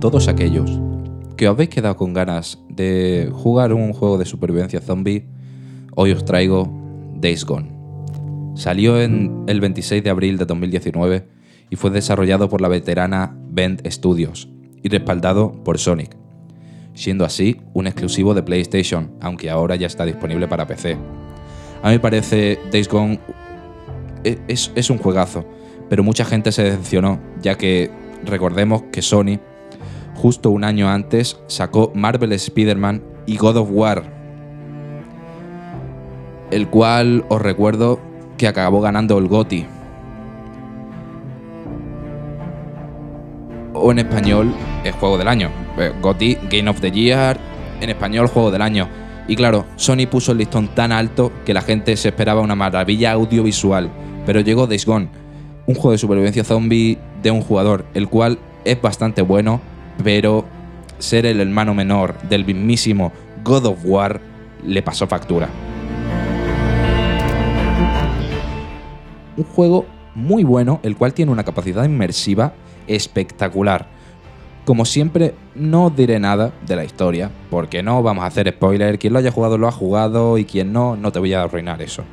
todos 0.01 0.29
aquellos 0.29 0.79
que 1.37 1.49
os 1.49 1.55
habéis 1.55 1.71
quedado 1.71 1.97
con 1.97 2.13
ganas 2.13 2.59
de 2.69 3.31
jugar 3.33 3.73
un 3.73 3.93
juego 3.93 4.19
de 4.19 4.25
supervivencia 4.25 4.81
zombie, 4.81 5.27
hoy 5.97 6.13
os 6.13 6.25
traigo 6.25 6.71
Days 7.17 7.45
Gone. 7.45 7.73
Salió 8.55 9.01
en 9.01 9.45
el 9.47 9.61
26 9.61 10.03
de 10.05 10.11
abril 10.11 10.39
de 10.39 10.45
2019 10.45 11.27
y 11.71 11.77
fue 11.77 11.91
desarrollado 11.91 12.49
por 12.49 12.61
la 12.61 12.69
veterana 12.69 13.35
Bend 13.51 13.87
Studios 13.91 14.49
y 14.83 14.89
respaldado 14.89 15.53
por 15.65 15.79
Sonic, 15.79 16.17
siendo 16.95 17.25
así 17.25 17.61
un 17.75 17.87
exclusivo 17.87 18.35
de 18.35 18.43
PlayStation, 18.43 19.13
aunque 19.21 19.51
ahora 19.51 19.77
ya 19.77 19.87
está 19.87 20.05
disponible 20.05 20.47
para 20.49 20.67
PC. 20.67 20.97
A 21.83 21.89
mí 21.89 21.95
me 21.95 22.01
parece 22.01 22.59
Days 22.71 22.89
Gone 22.89 23.19
e- 24.25 24.39
es, 24.49 24.91
un 24.91 24.99
juegazo, 24.99 25.45
pero 25.89 26.03
mucha 26.03 26.25
gente 26.25 26.53
se 26.53 26.63
decepcionó, 26.63 27.19
ya 27.41 27.57
que 27.57 27.91
recordemos 28.25 28.83
que 28.93 29.03
Sony, 29.03 29.41
justo 30.15 30.51
un 30.51 30.65
año 30.65 30.91
antes, 30.91 31.41
sacó 31.47 31.91
Marvel 31.95 32.33
Spider-Man 32.33 33.03
y 33.27 33.39
God 33.39 33.57
of 33.57 33.69
War, 33.73 34.03
el 36.51 36.69
cual 36.69 37.25
os 37.29 37.41
recuerdo 37.41 38.01
que 38.37 38.47
acabó 38.47 38.81
ganando 38.81 39.17
el 39.19 39.29
GOTY. 39.29 39.67
O 43.73 43.93
en 43.93 44.01
español, 44.01 44.53
es 44.85 44.95
Juego 44.97 45.17
del 45.17 45.29
Año. 45.29 45.49
Eh, 45.79 45.93
GOTY, 46.03 46.39
Game 46.51 46.69
of 46.69 46.81
the 46.81 46.91
Year, 46.91 47.39
en 47.81 47.89
español, 47.89 48.27
Juego 48.27 48.51
del 48.51 48.61
Año. 48.61 48.89
Y 49.31 49.37
claro, 49.37 49.65
Sony 49.77 50.09
puso 50.11 50.33
el 50.33 50.39
listón 50.39 50.67
tan 50.75 50.91
alto 50.91 51.31
que 51.47 51.55
la 51.55 51.63
gente 51.63 51.97
se 51.97 52.09
esperaba 52.09 52.41
una 52.41 52.57
maravilla 52.57 53.13
audiovisual. 53.13 53.89
Pero 54.27 54.41
llegó 54.41 54.67
Days 54.67 54.85
Gone, 54.85 55.09
un 55.67 55.77
juego 55.77 55.93
de 55.93 55.99
supervivencia 55.99 56.43
zombie 56.43 56.99
de 57.23 57.31
un 57.31 57.41
jugador, 57.41 57.85
el 57.95 58.09
cual 58.09 58.41
es 58.65 58.83
bastante 58.83 59.23
bueno, 59.23 59.61
pero 60.03 60.47
ser 60.99 61.27
el 61.27 61.39
hermano 61.39 61.75
menor 61.75 62.21
del 62.23 62.45
mismísimo 62.45 63.13
God 63.45 63.67
of 63.67 63.79
War 63.85 64.21
le 64.67 64.83
pasó 64.83 65.07
factura. 65.07 65.49
Un 69.37 69.45
juego 69.45 69.87
muy 70.17 70.43
bueno, 70.43 70.81
el 70.83 70.97
cual 70.97 71.15
tiene 71.15 71.31
una 71.31 71.45
capacidad 71.45 71.85
inmersiva 71.85 72.53
espectacular. 72.89 73.87
Como 74.71 74.85
siempre, 74.85 75.35
no 75.57 75.91
diré 75.91 76.21
nada 76.21 76.53
de 76.65 76.77
la 76.77 76.85
historia, 76.85 77.29
porque 77.51 77.83
no 77.83 78.05
vamos 78.05 78.23
a 78.23 78.29
hacer 78.29 78.49
spoiler. 78.55 79.01
Quien 79.01 79.13
lo 79.13 79.19
haya 79.19 79.33
jugado 79.33 79.59
lo 79.59 79.67
ha 79.67 79.73
jugado 79.73 80.39
y 80.39 80.45
quien 80.45 80.73
no, 80.73 80.95
no 80.95 81.11
te 81.11 81.19
voy 81.19 81.33
a 81.33 81.43
arruinar 81.43 81.83
eso. 81.83 82.05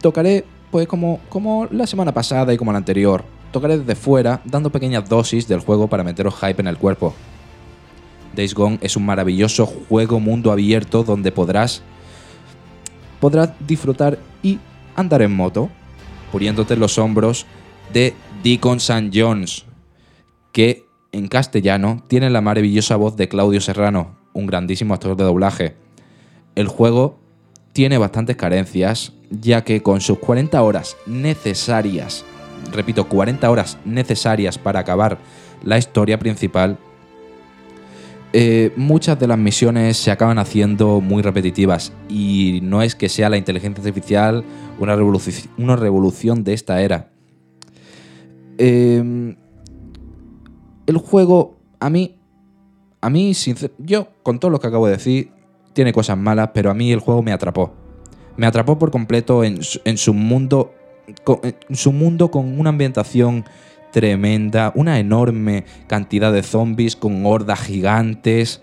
Tocaré, 0.00 0.44
pues 0.72 0.88
como, 0.88 1.20
como 1.28 1.68
la 1.70 1.86
semana 1.86 2.12
pasada 2.12 2.52
y 2.52 2.56
como 2.56 2.72
la 2.72 2.78
anterior, 2.78 3.22
tocaré 3.52 3.78
desde 3.78 3.94
fuera, 3.94 4.40
dando 4.44 4.70
pequeñas 4.70 5.08
dosis 5.08 5.46
del 5.46 5.60
juego 5.60 5.86
para 5.86 6.02
meteros 6.02 6.34
hype 6.40 6.60
en 6.60 6.66
el 6.66 6.76
cuerpo. 6.76 7.14
Days 8.34 8.54
Gone 8.54 8.80
es 8.80 8.96
un 8.96 9.06
maravilloso 9.06 9.64
juego 9.64 10.18
mundo 10.18 10.50
abierto 10.50 11.04
donde 11.04 11.30
podrás 11.30 11.84
podrás 13.20 13.50
disfrutar 13.60 14.18
y 14.42 14.58
andar 14.96 15.22
en 15.22 15.36
moto, 15.36 15.70
poniéndote 16.32 16.74
en 16.74 16.80
los 16.80 16.98
hombros 16.98 17.46
de 17.92 18.12
Deacon 18.42 18.78
St. 18.78 19.10
Jones, 19.14 19.67
que 20.52 20.86
en 21.12 21.28
castellano 21.28 22.04
tiene 22.08 22.30
la 22.30 22.40
maravillosa 22.40 22.96
voz 22.96 23.16
de 23.16 23.28
Claudio 23.28 23.60
Serrano, 23.60 24.16
un 24.32 24.46
grandísimo 24.46 24.94
actor 24.94 25.16
de 25.16 25.24
doblaje. 25.24 25.74
El 26.54 26.68
juego 26.68 27.18
tiene 27.72 27.98
bastantes 27.98 28.36
carencias, 28.36 29.12
ya 29.30 29.64
que 29.64 29.82
con 29.82 30.00
sus 30.00 30.18
40 30.18 30.60
horas 30.62 30.96
necesarias, 31.06 32.24
repito, 32.72 33.08
40 33.08 33.50
horas 33.50 33.78
necesarias 33.84 34.58
para 34.58 34.80
acabar 34.80 35.18
la 35.62 35.78
historia 35.78 36.18
principal, 36.18 36.78
eh, 38.32 38.72
muchas 38.76 39.18
de 39.18 39.26
las 39.26 39.38
misiones 39.38 39.96
se 39.96 40.10
acaban 40.10 40.38
haciendo 40.38 41.00
muy 41.00 41.22
repetitivas 41.22 41.92
y 42.10 42.60
no 42.62 42.82
es 42.82 42.94
que 42.94 43.08
sea 43.08 43.30
la 43.30 43.38
inteligencia 43.38 43.80
artificial 43.80 44.44
una, 44.78 44.96
una 45.56 45.76
revolución 45.76 46.44
de 46.44 46.52
esta 46.52 46.82
era. 46.82 47.10
Em, 48.58 49.36
el 50.88 50.96
juego, 50.96 51.58
a 51.80 51.90
mí, 51.90 52.18
a 53.02 53.10
mí, 53.10 53.32
yo 53.76 54.08
con 54.22 54.40
todo 54.40 54.50
lo 54.50 54.58
que 54.58 54.68
acabo 54.68 54.86
de 54.86 54.92
decir, 54.92 55.30
tiene 55.74 55.92
cosas 55.92 56.16
malas, 56.16 56.50
pero 56.54 56.70
a 56.70 56.74
mí 56.74 56.90
el 56.90 57.00
juego 57.00 57.22
me 57.22 57.30
atrapó. 57.30 57.74
Me 58.38 58.46
atrapó 58.46 58.78
por 58.78 58.90
completo 58.90 59.44
en, 59.44 59.62
su 59.62 60.14
mundo, 60.14 60.72
en 61.42 61.76
su 61.76 61.92
mundo 61.92 62.30
con 62.30 62.58
una 62.58 62.70
ambientación 62.70 63.44
tremenda, 63.92 64.72
una 64.74 64.98
enorme 64.98 65.66
cantidad 65.88 66.32
de 66.32 66.42
zombies 66.42 66.96
con 66.96 67.26
hordas 67.26 67.60
gigantes. 67.60 68.62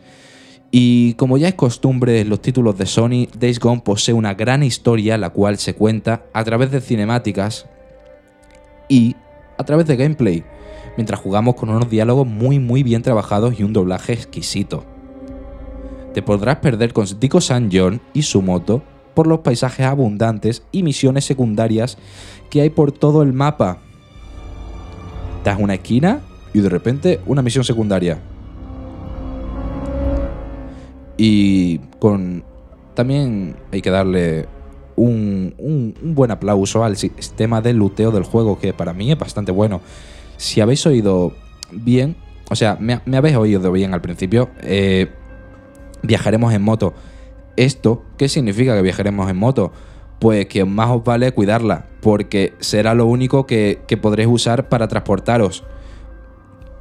Y 0.71 1.13
como 1.13 1.37
ya 1.37 1.47
es 1.47 1.55
costumbre 1.55 2.21
en 2.21 2.29
los 2.29 2.41
títulos 2.41 2.75
de 2.75 2.87
Sony, 2.87 3.27
Days 3.37 3.59
Gone 3.59 3.81
posee 3.81 4.15
una 4.15 4.33
gran 4.33 4.63
historia 4.63 5.19
la 5.19 5.29
cual 5.29 5.59
se 5.59 5.75
cuenta 5.75 6.25
a 6.33 6.43
través 6.43 6.71
de 6.71 6.81
cinemáticas 6.81 7.67
y 8.89 9.15
a 9.57 9.63
través 9.63 9.85
de 9.85 9.95
gameplay, 9.95 10.43
mientras 10.97 11.19
jugamos 11.19 11.55
con 11.55 11.69
unos 11.69 11.89
diálogos 11.89 12.27
muy 12.27 12.59
muy 12.59 12.83
bien 12.83 13.01
trabajados 13.01 13.59
y 13.59 13.63
un 13.63 13.73
doblaje 13.73 14.13
exquisito. 14.13 14.83
Te 16.13 16.21
podrás 16.21 16.57
perder 16.57 16.93
con 16.93 17.05
Dico 17.19 17.41
San 17.41 17.69
John 17.71 18.01
y 18.13 18.21
su 18.21 18.41
moto 18.41 18.81
por 19.13 19.27
los 19.27 19.39
paisajes 19.39 19.85
abundantes 19.85 20.63
y 20.71 20.83
misiones 20.83 21.25
secundarias 21.25 21.97
que 22.49 22.61
hay 22.61 22.69
por 22.69 22.91
todo 22.91 23.23
el 23.23 23.33
mapa, 23.33 23.79
das 25.43 25.59
una 25.59 25.75
esquina 25.75 26.21
y 26.53 26.59
de 26.59 26.69
repente 26.69 27.19
una 27.25 27.41
misión 27.41 27.63
secundaria. 27.63 28.19
Y 31.17 31.79
con. 31.99 32.43
También 32.93 33.57
hay 33.71 33.81
que 33.81 33.89
darle 33.89 34.47
un, 34.95 35.93
buen 36.01 36.31
aplauso 36.31 36.83
al 36.83 36.95
sistema 36.95 37.61
de 37.61 37.73
luteo 37.73 38.11
del 38.11 38.23
juego, 38.23 38.57
que 38.57 38.73
para 38.73 38.93
mí 38.93 39.11
es 39.11 39.17
bastante 39.17 39.51
bueno. 39.51 39.81
Si 40.37 40.61
habéis 40.61 40.85
oído 40.85 41.33
bien, 41.71 42.15
o 42.49 42.55
sea, 42.55 42.77
me, 42.79 42.99
habéis 43.15 43.35
oído 43.35 43.71
bien 43.71 43.93
al 43.93 44.01
principio, 44.01 44.49
eh, 44.61 45.09
viajaremos 46.03 46.53
en 46.53 46.61
moto. 46.61 46.93
¿Esto 47.55 48.03
qué 48.17 48.27
significa 48.27 48.75
que 48.75 48.81
viajaremos 48.81 49.29
en 49.29 49.37
moto? 49.37 49.71
pues 50.19 50.45
que 50.47 50.65
más 50.65 50.89
os 50.89 51.03
vale 51.03 51.31
cuidarla, 51.33 51.85
porque 52.01 52.53
será 52.59 52.93
lo 52.93 53.05
único 53.05 53.45
que, 53.45 53.79
podréis 54.01 54.29
usar 54.29 54.69
para 54.69 54.87
transportaros. 54.87 55.63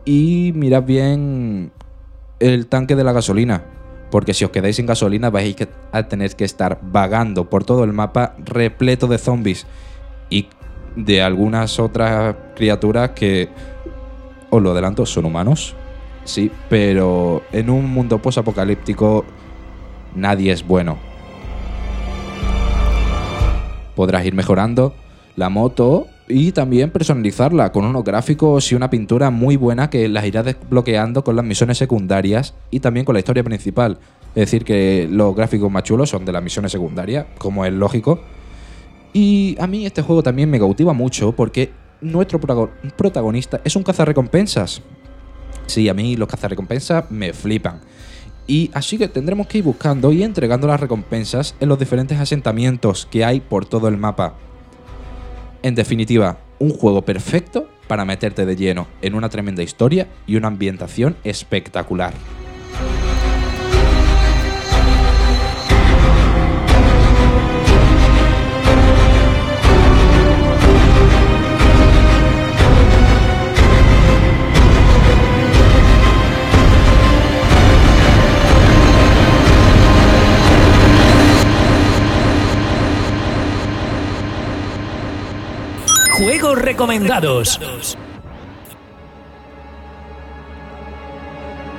Y 0.04 0.52
mirad 0.54 0.84
bien 0.84 1.72
el 2.40 2.66
tanque 2.66 2.94
de 2.96 3.04
la 3.04 3.12
gasolina, 3.12 3.64
porque 4.10 4.34
si 4.34 4.44
os 4.44 4.50
quedáis 4.50 4.76
sin 4.76 4.86
gasolina 4.86 5.30
vais 5.30 5.56
a 5.92 6.08
tener 6.08 6.36
que 6.36 6.44
estar 6.44 6.78
vagando 6.82 7.48
por 7.48 7.64
todo 7.64 7.84
el 7.84 7.92
mapa 7.92 8.36
repleto 8.38 9.06
de 9.06 9.18
zombies 9.18 9.66
y 10.30 10.48
de 10.96 11.22
algunas 11.22 11.78
otras 11.78 12.34
criaturas 12.54 13.10
que, 13.10 13.48
os 14.50 14.62
lo 14.62 14.70
adelanto, 14.70 15.04
son 15.06 15.24
humanos. 15.24 15.74
Sí, 16.24 16.50
pero 16.68 17.42
en 17.52 17.68
un 17.70 17.90
mundo 17.90 18.18
post-apocalíptico 18.18 19.24
nadie 20.14 20.52
es 20.52 20.66
bueno 20.66 20.98
podrás 23.94 24.24
ir 24.24 24.34
mejorando 24.34 24.94
la 25.36 25.48
moto 25.48 26.06
y 26.28 26.52
también 26.52 26.90
personalizarla 26.90 27.72
con 27.72 27.84
unos 27.84 28.04
gráficos 28.04 28.70
y 28.72 28.74
una 28.74 28.88
pintura 28.88 29.30
muy 29.30 29.56
buena 29.56 29.90
que 29.90 30.08
las 30.08 30.24
irás 30.24 30.44
desbloqueando 30.44 31.22
con 31.24 31.36
las 31.36 31.44
misiones 31.44 31.78
secundarias 31.78 32.54
y 32.70 32.80
también 32.80 33.04
con 33.04 33.14
la 33.14 33.18
historia 33.18 33.42
principal. 33.42 33.98
Es 34.34 34.46
decir, 34.46 34.64
que 34.64 35.08
los 35.10 35.34
gráficos 35.34 35.70
más 35.70 35.82
chulos 35.82 36.10
son 36.10 36.24
de 36.24 36.32
las 36.32 36.42
misiones 36.42 36.72
secundarias, 36.72 37.26
como 37.38 37.64
es 37.64 37.72
lógico. 37.72 38.20
Y 39.14 39.56
a 39.60 39.66
mí 39.66 39.86
este 39.86 40.02
juego 40.02 40.22
también 40.22 40.50
me 40.50 40.58
cautiva 40.58 40.92
mucho 40.92 41.32
porque 41.32 41.72
nuestro 42.00 42.38
protagonista 42.40 43.60
es 43.64 43.76
un 43.76 43.84
cazarrecompensas. 43.84 44.82
Sí, 45.66 45.88
a 45.88 45.94
mí 45.94 46.16
los 46.16 46.28
cazarrecompensas 46.28 47.10
me 47.10 47.32
flipan. 47.32 47.80
Y 48.46 48.70
así 48.74 48.98
que 48.98 49.08
tendremos 49.08 49.46
que 49.46 49.58
ir 49.58 49.64
buscando 49.64 50.12
y 50.12 50.22
entregando 50.22 50.66
las 50.66 50.80
recompensas 50.80 51.54
en 51.60 51.68
los 51.68 51.78
diferentes 51.78 52.18
asentamientos 52.18 53.06
que 53.10 53.24
hay 53.24 53.40
por 53.40 53.64
todo 53.64 53.88
el 53.88 53.96
mapa. 53.96 54.34
En 55.62 55.74
definitiva, 55.74 56.40
un 56.58 56.70
juego 56.70 57.02
perfecto 57.02 57.70
para 57.86 58.04
meterte 58.04 58.44
de 58.44 58.56
lleno 58.56 58.88
en 59.00 59.14
una 59.14 59.28
tremenda 59.28 59.62
historia 59.62 60.08
y 60.26 60.36
una 60.36 60.48
ambientación 60.48 61.16
espectacular. 61.24 62.12
Juegos 86.16 86.62
recomendados. 86.62 87.58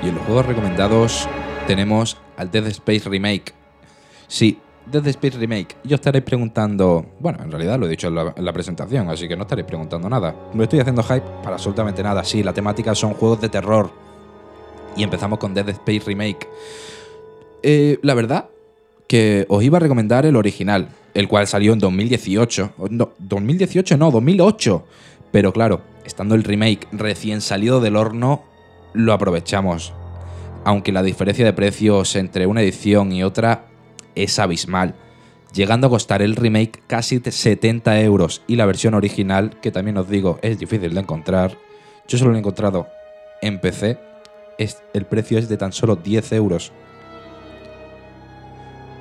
Y 0.04 0.10
en 0.10 0.16
los 0.16 0.26
juegos 0.26 0.46
recomendados 0.46 1.30
tenemos 1.68 2.18
al 2.36 2.52
Dead 2.52 2.68
Space 2.68 3.08
Remake. 3.08 3.54
Sí, 4.28 4.60
Dead 4.88 5.08
Space 5.08 5.38
Remake. 5.38 5.78
Yo 5.86 5.96
estaréis 5.96 6.26
preguntando. 6.26 7.06
Bueno, 7.22 7.44
en 7.44 7.50
realidad 7.50 7.80
lo 7.80 7.86
he 7.86 7.90
dicho 7.90 8.10
en 8.10 8.16
la, 8.16 8.54
presentación, 8.54 9.10
así 9.10 9.26
que 9.30 9.38
no 9.38 9.44
estaréis 9.44 9.68
preguntando 9.68 10.10
nada. 10.10 10.36
Me 10.54 10.64
estoy 10.64 10.82
haciendo 10.82 11.02
hype 11.04 11.26
para 11.42 11.56
absolutamente 11.56 12.04
nada. 12.04 12.26
Sí, 12.26 12.44
la 12.44 12.52
temática 12.52 12.94
son 12.94 13.14
juegos 13.14 13.40
de 13.40 13.48
terror. 13.48 13.90
Y 14.98 15.04
empezamos 15.04 15.40
con 15.40 15.54
Dead 15.54 15.70
Space 15.70 16.04
Remake. 16.06 16.50
Eh, 17.64 18.00
la 18.02 18.14
verdad 18.14 18.50
que 19.08 19.46
os 19.50 19.64
iba 19.64 19.78
a 19.78 19.82
recomendar 19.82 20.26
el 20.26 20.36
original, 20.36 20.90
el 21.14 21.28
cual 21.28 21.48
salió 21.48 21.74
en 21.74 21.80
2018. 21.80 22.74
No, 22.90 23.12
2018 23.20 23.98
no, 23.98 24.12
2008. 24.12 24.86
Pero 25.32 25.54
claro, 25.54 25.82
estando 26.06 26.36
el 26.36 26.44
remake 26.44 26.88
recién 26.92 27.42
salido 27.42 27.80
del 27.80 27.96
horno, 27.96 28.44
lo 28.94 29.14
aprovechamos. 29.14 29.94
Aunque 30.64 30.92
la 30.92 31.04
diferencia 31.04 31.46
de 31.46 31.54
precios 31.54 32.16
entre 32.16 32.48
una 32.48 32.62
edición 32.62 33.12
y 33.12 33.24
otra 33.24 33.68
es 34.16 34.40
abismal, 34.40 34.96
llegando 35.54 35.88
a 35.88 35.90
costar 35.90 36.22
el 36.22 36.36
remake 36.36 36.82
casi 36.88 37.20
70 37.20 38.02
euros 38.02 38.42
y 38.48 38.56
la 38.56 38.66
versión 38.66 38.94
original, 38.94 39.60
que 39.62 39.72
también 39.72 39.98
os 39.98 40.10
digo 40.10 40.40
es 40.42 40.58
difícil 40.58 40.94
de 40.94 41.00
encontrar, 41.00 41.58
yo 42.08 42.18
solo 42.18 42.32
lo 42.32 42.38
he 42.38 42.40
encontrado 42.40 42.88
en 43.42 43.60
PC, 43.60 43.98
el 44.94 45.06
precio 45.06 45.38
es 45.38 45.50
de 45.50 45.58
tan 45.58 45.74
solo 45.74 45.96
10 45.96 46.32
euros. 46.34 46.72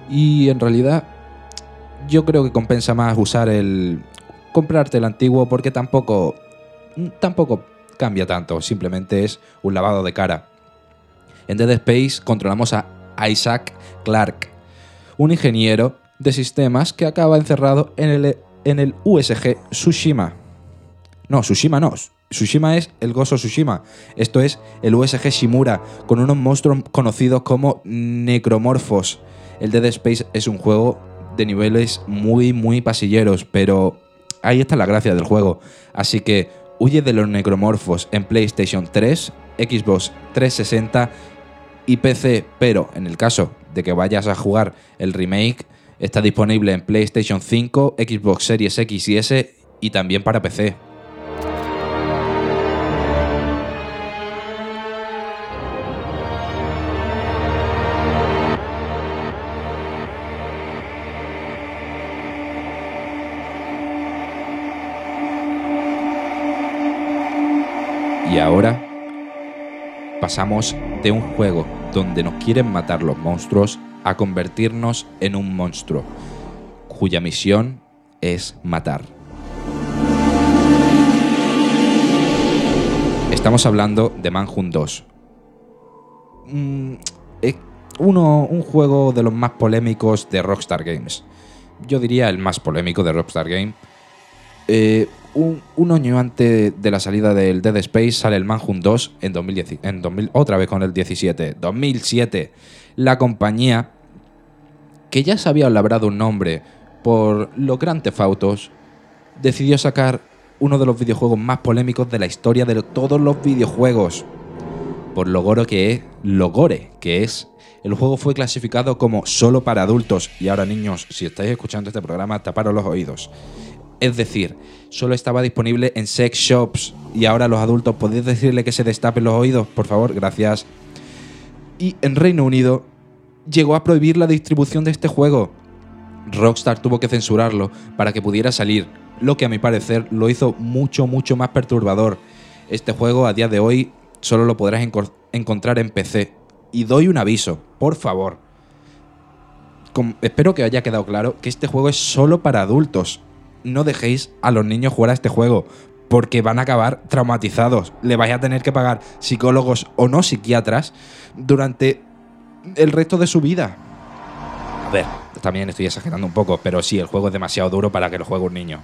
Y 0.09 0.49
en 0.49 0.61
realidad 0.61 1.05
yo 2.09 2.25
creo 2.25 2.45
que 2.45 2.53
compensa 2.53 2.95
más 2.95 3.17
usar 3.17 3.49
el 3.49 4.03
comprarte 4.53 4.99
el 4.99 5.05
antiguo 5.05 5.49
porque 5.49 5.71
tampoco 5.71 6.35
tampoco 7.21 7.65
cambia 7.99 8.27
tanto, 8.27 8.61
simplemente 8.61 9.25
es 9.25 9.41
un 9.63 9.75
lavado 9.75 10.03
de 10.03 10.13
cara. 10.13 10.47
En 11.49 11.57
Dead 11.57 11.71
Space 11.71 12.23
controlamos 12.23 12.73
a 12.73 12.87
Isaac 13.29 13.73
Clarke, 14.05 14.49
un 15.17 15.31
ingeniero 15.31 15.97
de 16.19 16.33
sistemas 16.33 16.93
que 16.93 17.07
acaba 17.07 17.37
encerrado 17.37 17.93
en 17.97 18.09
el, 18.11 18.39
en 18.65 18.79
el 18.79 18.95
USG 19.05 19.57
Tsushima. 19.71 20.35
No, 21.29 21.41
Tsushima 21.41 21.81
no. 21.81 21.95
Tsushima 22.31 22.77
es 22.77 22.91
el 23.01 23.13
Gozo 23.13 23.37
Tsushima. 23.37 23.83
Esto 24.17 24.41
es 24.41 24.59
el 24.83 24.95
USG 24.95 25.29
Shimura, 25.29 25.83
con 26.07 26.19
unos 26.19 26.37
monstruos 26.37 26.83
conocidos 26.91 27.43
como 27.43 27.81
necromorfos 27.85 29.21
el 29.61 29.71
Dead 29.71 29.85
Space 29.87 30.27
es 30.33 30.47
un 30.47 30.59
juego 30.59 30.99
de 31.37 31.47
niveles 31.47 32.01
muy, 32.07 32.53
muy 32.53 32.81
pasilleros, 32.81 33.45
pero 33.45 33.97
ahí 34.43 34.61
está 34.61 34.77
la 34.77 34.87
gracia 34.87 35.15
del 35.15 35.25
juego. 35.25 35.61
Así 35.93 36.21
que 36.21 36.49
Huye 36.79 37.03
de 37.03 37.13
los 37.13 37.29
necromorfos 37.29 38.09
en 38.11 38.25
PlayStation 38.25 38.89
3, 38.91 39.33
Xbox 39.59 40.13
360 40.33 41.11
y 41.87 41.97
PC, 41.99 42.45
pero 42.59 42.91
en 42.95 43.07
el 43.07 43.17
caso 43.17 43.53
de 43.73 43.85
que 43.85 43.93
vayas 43.93 44.27
a 44.27 44.35
jugar 44.35 44.75
el 44.99 45.13
remake, 45.13 45.65
está 46.01 46.21
disponible 46.21 46.73
en 46.73 46.81
PlayStation 46.81 47.41
5, 47.41 47.95
Xbox 47.97 48.45
Series 48.45 48.77
X 48.77 49.09
y 49.09 49.17
S 49.17 49.55
y 49.81 49.91
también 49.91 50.25
para 50.25 50.43
PC. 50.43 50.75
Y 68.35 68.41
ahora 68.41 68.85
pasamos 70.21 70.75
de 71.05 71.13
un 71.13 71.21
juego 71.21 71.65
donde 71.93 72.25
nos 72.25 72.35
quieren 72.43 72.67
matar 72.73 73.01
los 73.01 73.17
monstruos 73.17 73.79
a 74.03 74.17
convertirnos 74.17 75.07
en 75.21 75.37
un 75.37 75.55
monstruo, 75.55 76.03
cuya 76.89 77.21
misión 77.21 77.81
es 78.21 78.59
matar. 78.65 79.03
Estamos 83.31 83.67
hablando 83.67 84.13
de 84.21 84.33
Manhunt 84.33 84.75
2. 84.75 85.05
Mm, 86.49 86.95
es 87.41 87.55
uno, 88.01 88.49
un 88.51 88.63
juego 88.63 89.13
de 89.13 89.23
los 89.23 89.33
más 89.33 89.53
polémicos 89.53 90.29
de 90.29 90.43
Rockstar 90.43 90.83
Games. 90.83 91.23
Yo 91.87 92.01
diría 92.01 92.31
el 92.31 92.39
más 92.39 92.59
polémico 92.59 93.05
de 93.05 93.13
Rockstar 93.13 93.49
Games. 93.49 93.77
Eh, 94.69 95.09
un, 95.35 95.91
año 95.91 96.19
antes 96.19 96.73
de 96.81 96.91
la 96.91 97.01
salida 97.01 97.35
del 97.35 97.61
Dead 97.61 97.77
Space 97.79 98.13
sale 98.13 98.37
el 98.37 98.45
Manhunt 98.45 98.83
2 98.83 99.13
en 99.21 99.33
2010, 99.33 99.81
en 99.83 100.01
2000, 100.01 100.31
otra 100.33 100.57
vez 100.57 100.69
con 100.69 100.83
el 100.83 100.93
17. 100.93 101.57
2007. 101.61 102.53
La 102.97 103.19
compañía, 103.19 103.91
que 105.11 105.25
ya 105.25 105.37
se 105.37 105.49
había 105.49 105.69
labrado 105.71 106.07
un 106.07 106.19
nombre 106.19 106.63
por 107.03 107.51
los 107.59 107.79
Grand 107.79 108.03
Theft 108.03 108.21
Autos, 108.21 108.71
decidió 109.43 109.77
sacar 109.77 110.21
uno 110.61 110.79
de 110.79 110.87
los 110.87 110.99
videojuegos 110.99 111.39
más 111.39 111.59
polémicos 111.59 112.09
de 112.11 112.19
la 112.19 112.27
historia 112.27 112.65
de 112.65 112.81
todos 112.83 113.21
los 113.21 113.43
videojuegos. 113.43 114.25
Por 115.15 115.29
lo 115.29 115.43
gore 115.43 115.67
que 115.67 115.93
es, 115.93 116.03
lo 116.23 116.51
gore 116.51 116.93
que 117.01 117.23
es. 117.23 117.49
El 117.83 117.95
juego 117.95 118.17
fue 118.17 118.35
clasificado 118.35 118.97
como 118.97 119.27
solo 119.27 119.63
para 119.63 119.83
adultos. 119.83 120.31
Y 120.41 120.49
ahora, 120.49 120.65
niños, 120.65 121.07
si 121.11 121.27
estáis 121.27 121.51
escuchando 121.51 121.91
este 121.91 122.01
programa, 122.01 122.43
taparos 122.43 122.73
los 122.73 122.85
oídos. 122.85 123.31
Es 124.01 124.17
decir, 124.17 124.57
solo 124.91 125.15
estaba 125.15 125.43
disponible 125.43 125.93
en 125.95 126.07
sex 126.07 126.39
shops 126.39 126.95
y 127.15 127.25
ahora 127.27 127.49
los 127.49 127.61
adultos 127.61 127.97
podéis 127.97 128.25
decirle 128.25 128.65
que 128.65 128.73
se 128.73 128.85
destapen 128.85 129.25
los 129.25 129.35
oídos, 129.35 129.67
por 129.67 129.87
favor, 129.87 130.15
gracias. 130.15 130.67
Y 131.79 131.97
en 132.03 132.17
Reino 132.17 132.45
Unido 132.45 132.85
llegó 133.51 133.75
a 133.75 133.85
prohibir 133.85 134.17
la 134.17 134.27
distribución 134.27 134.85
de 134.85 134.91
este 134.91 135.09
juego. 135.09 135.51
Rockstar 136.33 136.81
tuvo 136.81 137.01
que 137.01 137.09
censurarlo 137.09 137.71
para 137.97 138.13
que 138.13 138.23
pudiera 138.23 138.53
salir, 138.53 138.87
lo 139.21 139.37
que 139.37 139.45
a 139.45 139.49
mi 139.49 139.59
parecer 139.59 140.07
lo 140.11 140.29
hizo 140.29 140.55
mucho, 140.59 141.07
mucho 141.07 141.37
más 141.37 141.51
perturbador. 141.51 142.19
Este 142.69 142.93
juego 142.93 143.27
a 143.27 143.35
día 143.35 143.49
de 143.49 143.59
hoy 143.59 143.93
solo 144.21 144.45
lo 144.45 144.57
podrás 144.57 144.87
encontrar 145.33 145.79
en 145.79 145.91
PC. 145.91 146.33
Y 146.73 146.85
doy 146.85 147.09
un 147.09 147.19
aviso, 147.19 147.61
por 147.79 147.95
favor. 147.95 148.39
Espero 150.23 150.55
que 150.55 150.65
haya 150.65 150.83
quedado 150.83 151.07
claro 151.07 151.37
que 151.41 151.49
este 151.49 151.69
juego 151.69 151.89
es 151.89 151.97
solo 151.97 152.43
para 152.43 152.63
adultos 152.63 153.21
no 153.65 153.85
dejéis 153.85 154.31
a 154.43 154.51
los 154.51 154.65
niños 154.65 154.93
jugar 154.93 155.11
a 155.11 155.15
este 155.15 155.29
juego, 155.29 155.67
porque 156.09 156.43
van 156.43 156.59
a 156.59 156.63
acabar 156.63 157.03
traumatizados. 157.09 157.93
Le 158.03 158.17
vais 158.17 158.33
a 158.33 158.41
tener 158.41 158.63
que 158.63 158.73
pagar 158.73 159.01
psicólogos 159.19 159.87
o 159.97 160.09
no 160.09 160.23
psiquiatras 160.23 160.93
durante 161.37 162.03
el 162.77 162.93
resto 162.93 163.19
de 163.19 163.27
su 163.27 163.41
vida. 163.41 163.77
A 164.87 164.91
ver, 164.91 165.07
también 165.41 165.69
estoy 165.69 165.87
exagerando 165.87 166.27
un 166.27 166.33
poco, 166.33 166.61
pero 166.63 166.83
sí, 166.83 166.99
el 166.99 167.07
juego 167.07 167.29
es 167.29 167.33
demasiado 167.33 167.71
duro 167.71 167.91
para 167.91 168.11
que 168.11 168.19
lo 168.19 168.25
juegue 168.25 168.45
un 168.45 168.55
niño. 168.55 168.81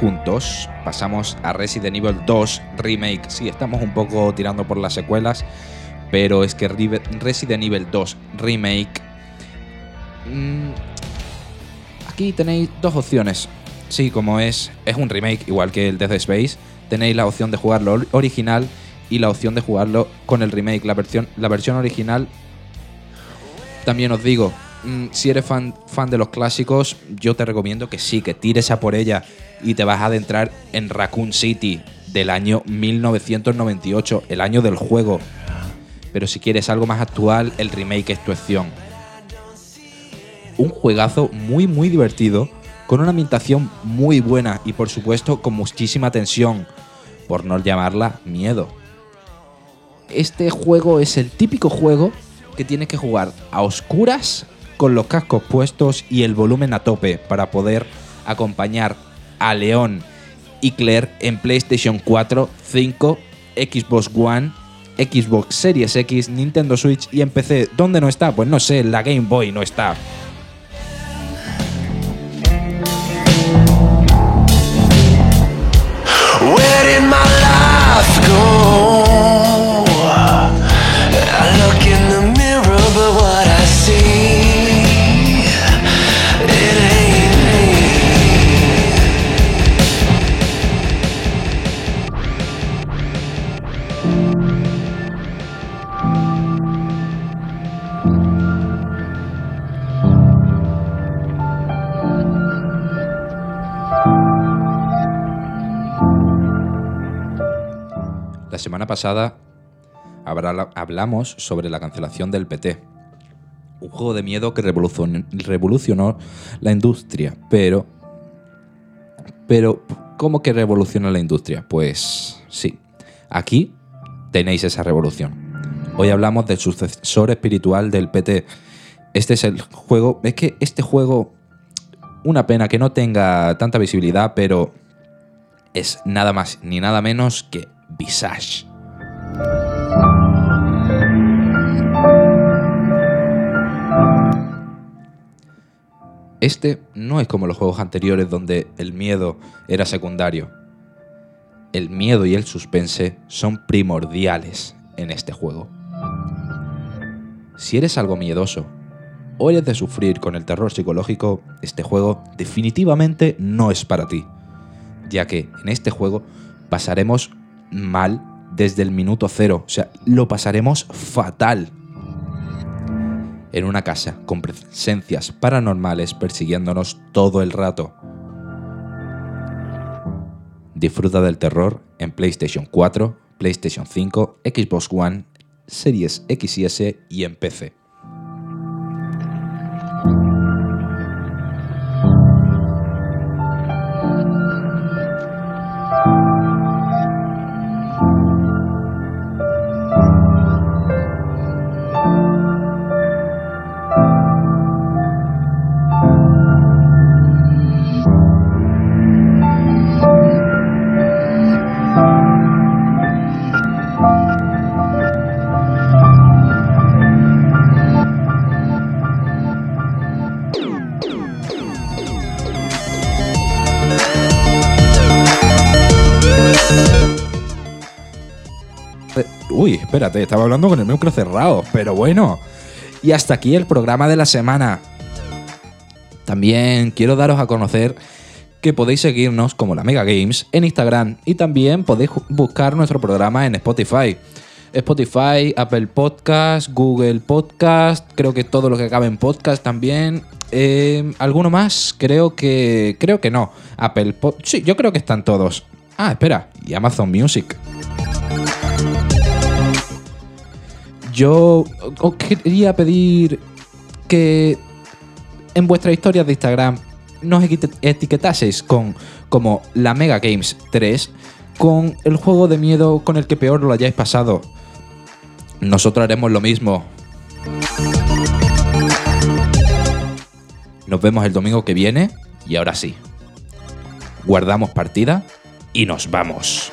2 0.00 0.68
pasamos 0.84 1.36
a 1.42 1.52
Resident 1.52 1.96
Evil 1.96 2.16
2 2.26 2.62
Remake. 2.78 3.22
Sí, 3.28 3.48
estamos 3.48 3.82
un 3.82 3.94
poco 3.94 4.32
tirando 4.34 4.66
por 4.66 4.76
las 4.76 4.94
secuelas, 4.94 5.44
pero 6.10 6.44
es 6.44 6.54
que 6.54 6.68
Resident 6.68 7.64
Evil 7.64 7.86
2 7.90 8.16
Remake... 8.38 9.02
Mmm, 10.26 10.70
aquí 12.08 12.32
tenéis 12.32 12.68
dos 12.82 12.96
opciones. 12.96 13.48
Sí, 13.88 14.10
como 14.10 14.40
es, 14.40 14.70
es 14.84 14.96
un 14.96 15.08
remake, 15.08 15.46
igual 15.46 15.70
que 15.70 15.88
el 15.88 15.98
Death 15.98 16.12
Space, 16.12 16.56
tenéis 16.88 17.16
la 17.16 17.26
opción 17.26 17.50
de 17.50 17.56
jugarlo 17.56 18.02
original 18.10 18.68
y 19.08 19.20
la 19.20 19.30
opción 19.30 19.54
de 19.54 19.60
jugarlo 19.60 20.08
con 20.26 20.42
el 20.42 20.50
remake. 20.50 20.84
La 20.84 20.94
versión, 20.94 21.28
la 21.36 21.48
versión 21.48 21.76
original, 21.76 22.28
también 23.84 24.10
os 24.10 24.22
digo, 24.22 24.52
Mm, 24.86 25.08
si 25.10 25.30
eres 25.30 25.44
fan, 25.44 25.74
fan 25.88 26.08
de 26.10 26.16
los 26.16 26.28
clásicos, 26.28 26.96
yo 27.20 27.34
te 27.34 27.44
recomiendo 27.44 27.90
que 27.90 27.98
sí, 27.98 28.22
que 28.22 28.34
tires 28.34 28.70
a 28.70 28.78
por 28.78 28.94
ella 28.94 29.24
y 29.62 29.74
te 29.74 29.84
vas 29.84 30.00
a 30.00 30.06
adentrar 30.06 30.50
en 30.72 30.88
Raccoon 30.88 31.32
City 31.32 31.80
del 32.08 32.30
año 32.30 32.62
1998, 32.66 34.24
el 34.28 34.40
año 34.40 34.62
del 34.62 34.76
juego. 34.76 35.20
Pero 36.12 36.26
si 36.26 36.40
quieres 36.40 36.70
algo 36.70 36.86
más 36.86 37.00
actual, 37.00 37.52
el 37.58 37.70
remake 37.70 38.10
es 38.10 38.24
tu 38.24 38.32
opción. 38.32 38.68
Un 40.56 40.70
juegazo 40.70 41.28
muy 41.32 41.66
muy 41.66 41.88
divertido, 41.88 42.48
con 42.86 43.00
una 43.00 43.10
ambientación 43.10 43.70
muy 43.82 44.20
buena 44.20 44.60
y 44.64 44.72
por 44.72 44.88
supuesto 44.88 45.42
con 45.42 45.54
muchísima 45.54 46.10
tensión, 46.10 46.66
por 47.28 47.44
no 47.44 47.58
llamarla 47.58 48.20
miedo. 48.24 48.68
Este 50.08 50.50
juego 50.50 51.00
es 51.00 51.16
el 51.16 51.30
típico 51.30 51.68
juego 51.68 52.12
que 52.56 52.64
tienes 52.64 52.88
que 52.88 52.96
jugar 52.96 53.32
a 53.50 53.62
oscuras 53.62 54.46
con 54.76 54.94
los 54.94 55.06
cascos 55.06 55.42
puestos 55.42 56.04
y 56.08 56.22
el 56.22 56.34
volumen 56.34 56.72
a 56.72 56.80
tope 56.80 57.18
para 57.18 57.50
poder 57.50 57.86
acompañar 58.24 58.96
a 59.38 59.54
León 59.54 60.02
y 60.60 60.72
Claire 60.72 61.10
en 61.20 61.38
PlayStation 61.38 61.98
4, 61.98 62.48
5, 62.64 63.18
Xbox 63.56 64.10
One, 64.14 64.52
Xbox 64.98 65.54
Series 65.54 65.94
X, 65.96 66.28
Nintendo 66.28 66.76
Switch 66.76 67.08
y 67.12 67.20
en 67.20 67.30
PC. 67.30 67.68
¿Dónde 67.76 68.00
no 68.00 68.08
está? 68.08 68.32
Pues 68.32 68.48
no 68.48 68.60
sé, 68.60 68.82
la 68.84 69.02
Game 69.02 69.26
Boy 69.28 69.52
no 69.52 69.62
está. 69.62 69.96
Pasada 108.86 109.36
hablamos 110.24 111.34
sobre 111.38 111.70
la 111.70 111.80
cancelación 111.80 112.30
del 112.30 112.46
PT. 112.46 112.78
Un 113.80 113.90
juego 113.90 114.14
de 114.14 114.22
miedo 114.22 114.54
que 114.54 114.62
revolucionó 114.62 116.18
la 116.60 116.72
industria. 116.72 117.36
Pero. 117.50 117.86
Pero, 119.46 119.82
¿cómo 120.16 120.42
que 120.42 120.52
revoluciona 120.52 121.10
la 121.10 121.20
industria? 121.20 121.64
Pues 121.68 122.42
sí. 122.48 122.78
Aquí 123.30 123.72
tenéis 124.32 124.64
esa 124.64 124.82
revolución. 124.82 125.52
Hoy 125.96 126.10
hablamos 126.10 126.46
del 126.46 126.58
sucesor 126.58 127.30
espiritual 127.30 127.90
del 127.90 128.08
PT. 128.08 128.44
Este 129.14 129.34
es 129.34 129.44
el 129.44 129.60
juego. 129.60 130.20
Es 130.24 130.34
que 130.34 130.56
este 130.60 130.82
juego. 130.82 131.32
Una 132.24 132.46
pena 132.48 132.66
que 132.66 132.80
no 132.80 132.90
tenga 132.90 133.56
tanta 133.56 133.78
visibilidad, 133.78 134.34
pero 134.34 134.74
es 135.74 136.00
nada 136.04 136.32
más 136.32 136.58
ni 136.62 136.80
nada 136.80 137.00
menos 137.00 137.44
que 137.44 137.68
Visage. 137.98 138.65
Este 146.46 146.80
no 146.94 147.20
es 147.20 147.26
como 147.26 147.48
los 147.48 147.56
juegos 147.56 147.80
anteriores 147.80 148.30
donde 148.30 148.68
el 148.78 148.92
miedo 148.92 149.36
era 149.66 149.84
secundario. 149.84 150.48
El 151.72 151.90
miedo 151.90 152.24
y 152.24 152.36
el 152.36 152.44
suspense 152.44 153.18
son 153.26 153.66
primordiales 153.66 154.76
en 154.96 155.10
este 155.10 155.32
juego. 155.32 155.68
Si 157.56 157.78
eres 157.78 157.98
algo 157.98 158.16
miedoso 158.16 158.64
o 159.38 159.50
eres 159.50 159.64
de 159.64 159.74
sufrir 159.74 160.20
con 160.20 160.36
el 160.36 160.44
terror 160.44 160.72
psicológico, 160.72 161.42
este 161.62 161.82
juego 161.82 162.22
definitivamente 162.36 163.34
no 163.40 163.72
es 163.72 163.84
para 163.84 164.06
ti, 164.06 164.24
ya 165.10 165.26
que 165.26 165.48
en 165.62 165.68
este 165.68 165.90
juego 165.90 166.22
pasaremos 166.68 167.32
mal 167.72 168.35
desde 168.56 168.82
el 168.82 168.90
minuto 168.90 169.28
cero, 169.28 169.64
o 169.66 169.68
sea, 169.68 169.90
lo 170.06 170.28
pasaremos 170.28 170.86
fatal. 170.90 171.70
En 173.52 173.64
una 173.64 173.82
casa 173.82 174.18
con 174.26 174.42
presencias 174.42 175.32
paranormales 175.32 176.14
persiguiéndonos 176.14 176.98
todo 177.12 177.42
el 177.42 177.52
rato. 177.52 177.94
Disfruta 180.74 181.20
del 181.20 181.38
terror 181.38 181.82
en 181.98 182.12
PlayStation 182.12 182.66
4, 182.70 183.16
PlayStation 183.38 183.86
5, 183.86 184.40
Xbox 184.44 184.88
One, 184.90 185.24
Series 185.66 186.24
X 186.28 186.58
y 186.58 186.64
S 186.64 186.98
y 187.08 187.24
en 187.24 187.36
PC. 187.36 187.85
Uy, 229.50 229.74
espérate, 229.74 230.22
estaba 230.22 230.42
hablando 230.42 230.68
con 230.68 230.78
el 230.80 230.86
micro 230.86 231.10
cerrado, 231.10 231.64
pero 231.72 231.94
bueno. 231.94 232.38
Y 233.02 233.12
hasta 233.12 233.34
aquí 233.34 233.54
el 233.54 233.66
programa 233.66 234.06
de 234.06 234.16
la 234.16 234.26
semana. 234.26 234.80
También 236.26 236.90
quiero 236.90 237.16
daros 237.16 237.40
a 237.40 237.46
conocer 237.46 237.94
que 238.60 238.72
podéis 238.72 239.00
seguirnos 239.00 239.54
como 239.54 239.74
la 239.74 239.84
Mega 239.84 240.04
Games 240.04 240.46
en 240.52 240.64
Instagram 240.64 241.18
y 241.24 241.36
también 241.36 241.84
podéis 241.84 242.10
buscar 242.28 242.76
nuestro 242.76 243.00
programa 243.00 243.46
en 243.46 243.54
Spotify. 243.54 244.16
Spotify, 244.72 245.54
Apple 245.56 245.86
Podcast, 245.86 246.70
Google 246.72 247.20
Podcast, 247.20 248.10
creo 248.14 248.34
que 248.34 248.44
todo 248.44 248.68
lo 248.68 248.76
que 248.76 248.84
acabe 248.84 249.06
en 249.06 249.16
podcast 249.16 249.62
también. 249.62 250.22
Eh, 250.50 251.12
¿Alguno 251.18 251.48
más? 251.48 251.94
Creo 251.96 252.34
que. 252.34 252.96
Creo 252.98 253.20
que 253.20 253.30
no. 253.30 253.52
Apple 253.76 254.12
Pod. 254.12 254.34
Sí, 254.42 254.62
yo 254.62 254.76
creo 254.76 254.92
que 254.92 254.98
están 254.98 255.24
todos. 255.24 255.64
Ah, 255.96 256.12
espera. 256.12 256.50
Y 256.64 256.74
Amazon 256.74 257.10
Music. 257.10 257.56
Yo 261.12 261.64
os 262.00 262.14
quería 262.16 262.76
pedir 262.76 263.40
que 264.06 264.58
en 265.54 265.66
vuestras 265.66 265.94
historias 265.94 266.26
de 266.26 266.32
Instagram 266.32 266.76
nos 267.22 267.42
etiquetaseis 267.80 268.62
con 268.62 268.94
como 269.30 269.62
la 269.74 269.94
Mega 269.94 270.18
Games 270.18 270.56
3 270.70 271.10
con 271.56 271.96
el 272.04 272.16
juego 272.16 272.48
de 272.48 272.58
miedo 272.58 273.00
con 273.02 273.16
el 273.16 273.26
que 273.26 273.36
peor 273.36 273.62
lo 273.62 273.72
hayáis 273.72 273.94
pasado. 273.94 274.42
Nosotros 275.60 276.04
haremos 276.04 276.30
lo 276.30 276.42
mismo. 276.42 276.84
Nos 280.86 281.00
vemos 281.00 281.24
el 281.24 281.32
domingo 281.32 281.64
que 281.64 281.72
viene 281.72 282.10
y 282.46 282.56
ahora 282.56 282.74
sí. 282.74 282.94
Guardamos 284.26 284.70
partida 284.70 285.24
y 285.76 285.84
nos 285.84 286.10
vamos. 286.10 286.72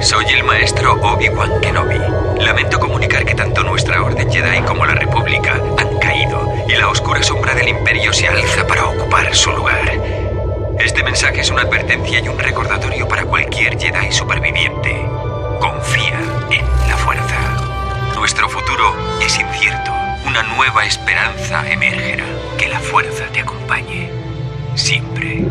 Soy 0.00 0.24
el 0.34 0.42
maestro 0.42 0.94
Obi-Wan 0.94 1.60
Kenobi. 1.60 1.98
Lamento 2.40 2.80
comunicar 2.80 3.24
que 3.24 3.36
tanto 3.36 3.62
nuestra 3.62 4.02
Orden 4.02 4.30
Jedi 4.30 4.60
como 4.62 4.84
la 4.84 4.94
República 4.94 5.62
han 5.78 5.98
caído 6.00 6.52
y 6.68 6.72
la 6.72 6.88
oscura 6.88 7.22
sombra 7.22 7.54
del 7.54 7.68
Imperio 7.68 8.12
se 8.12 8.26
alza 8.26 8.66
para 8.66 8.86
ocupar 8.86 9.32
su 9.32 9.52
lugar. 9.52 9.88
Este 10.80 11.04
mensaje 11.04 11.42
es 11.42 11.50
una 11.52 11.62
advertencia 11.62 12.18
y 12.18 12.28
un 12.28 12.40
recordatorio 12.40 13.06
para 13.06 13.24
cualquier 13.24 13.78
Jedi 13.78 14.10
superviviente. 14.10 15.21
Una 20.32 20.44
nueva 20.44 20.86
esperanza 20.86 21.62
emergerá. 21.70 22.24
Que 22.56 22.66
la 22.66 22.80
fuerza 22.80 23.26
te 23.34 23.40
acompañe. 23.40 24.10
Siempre. 24.74 25.44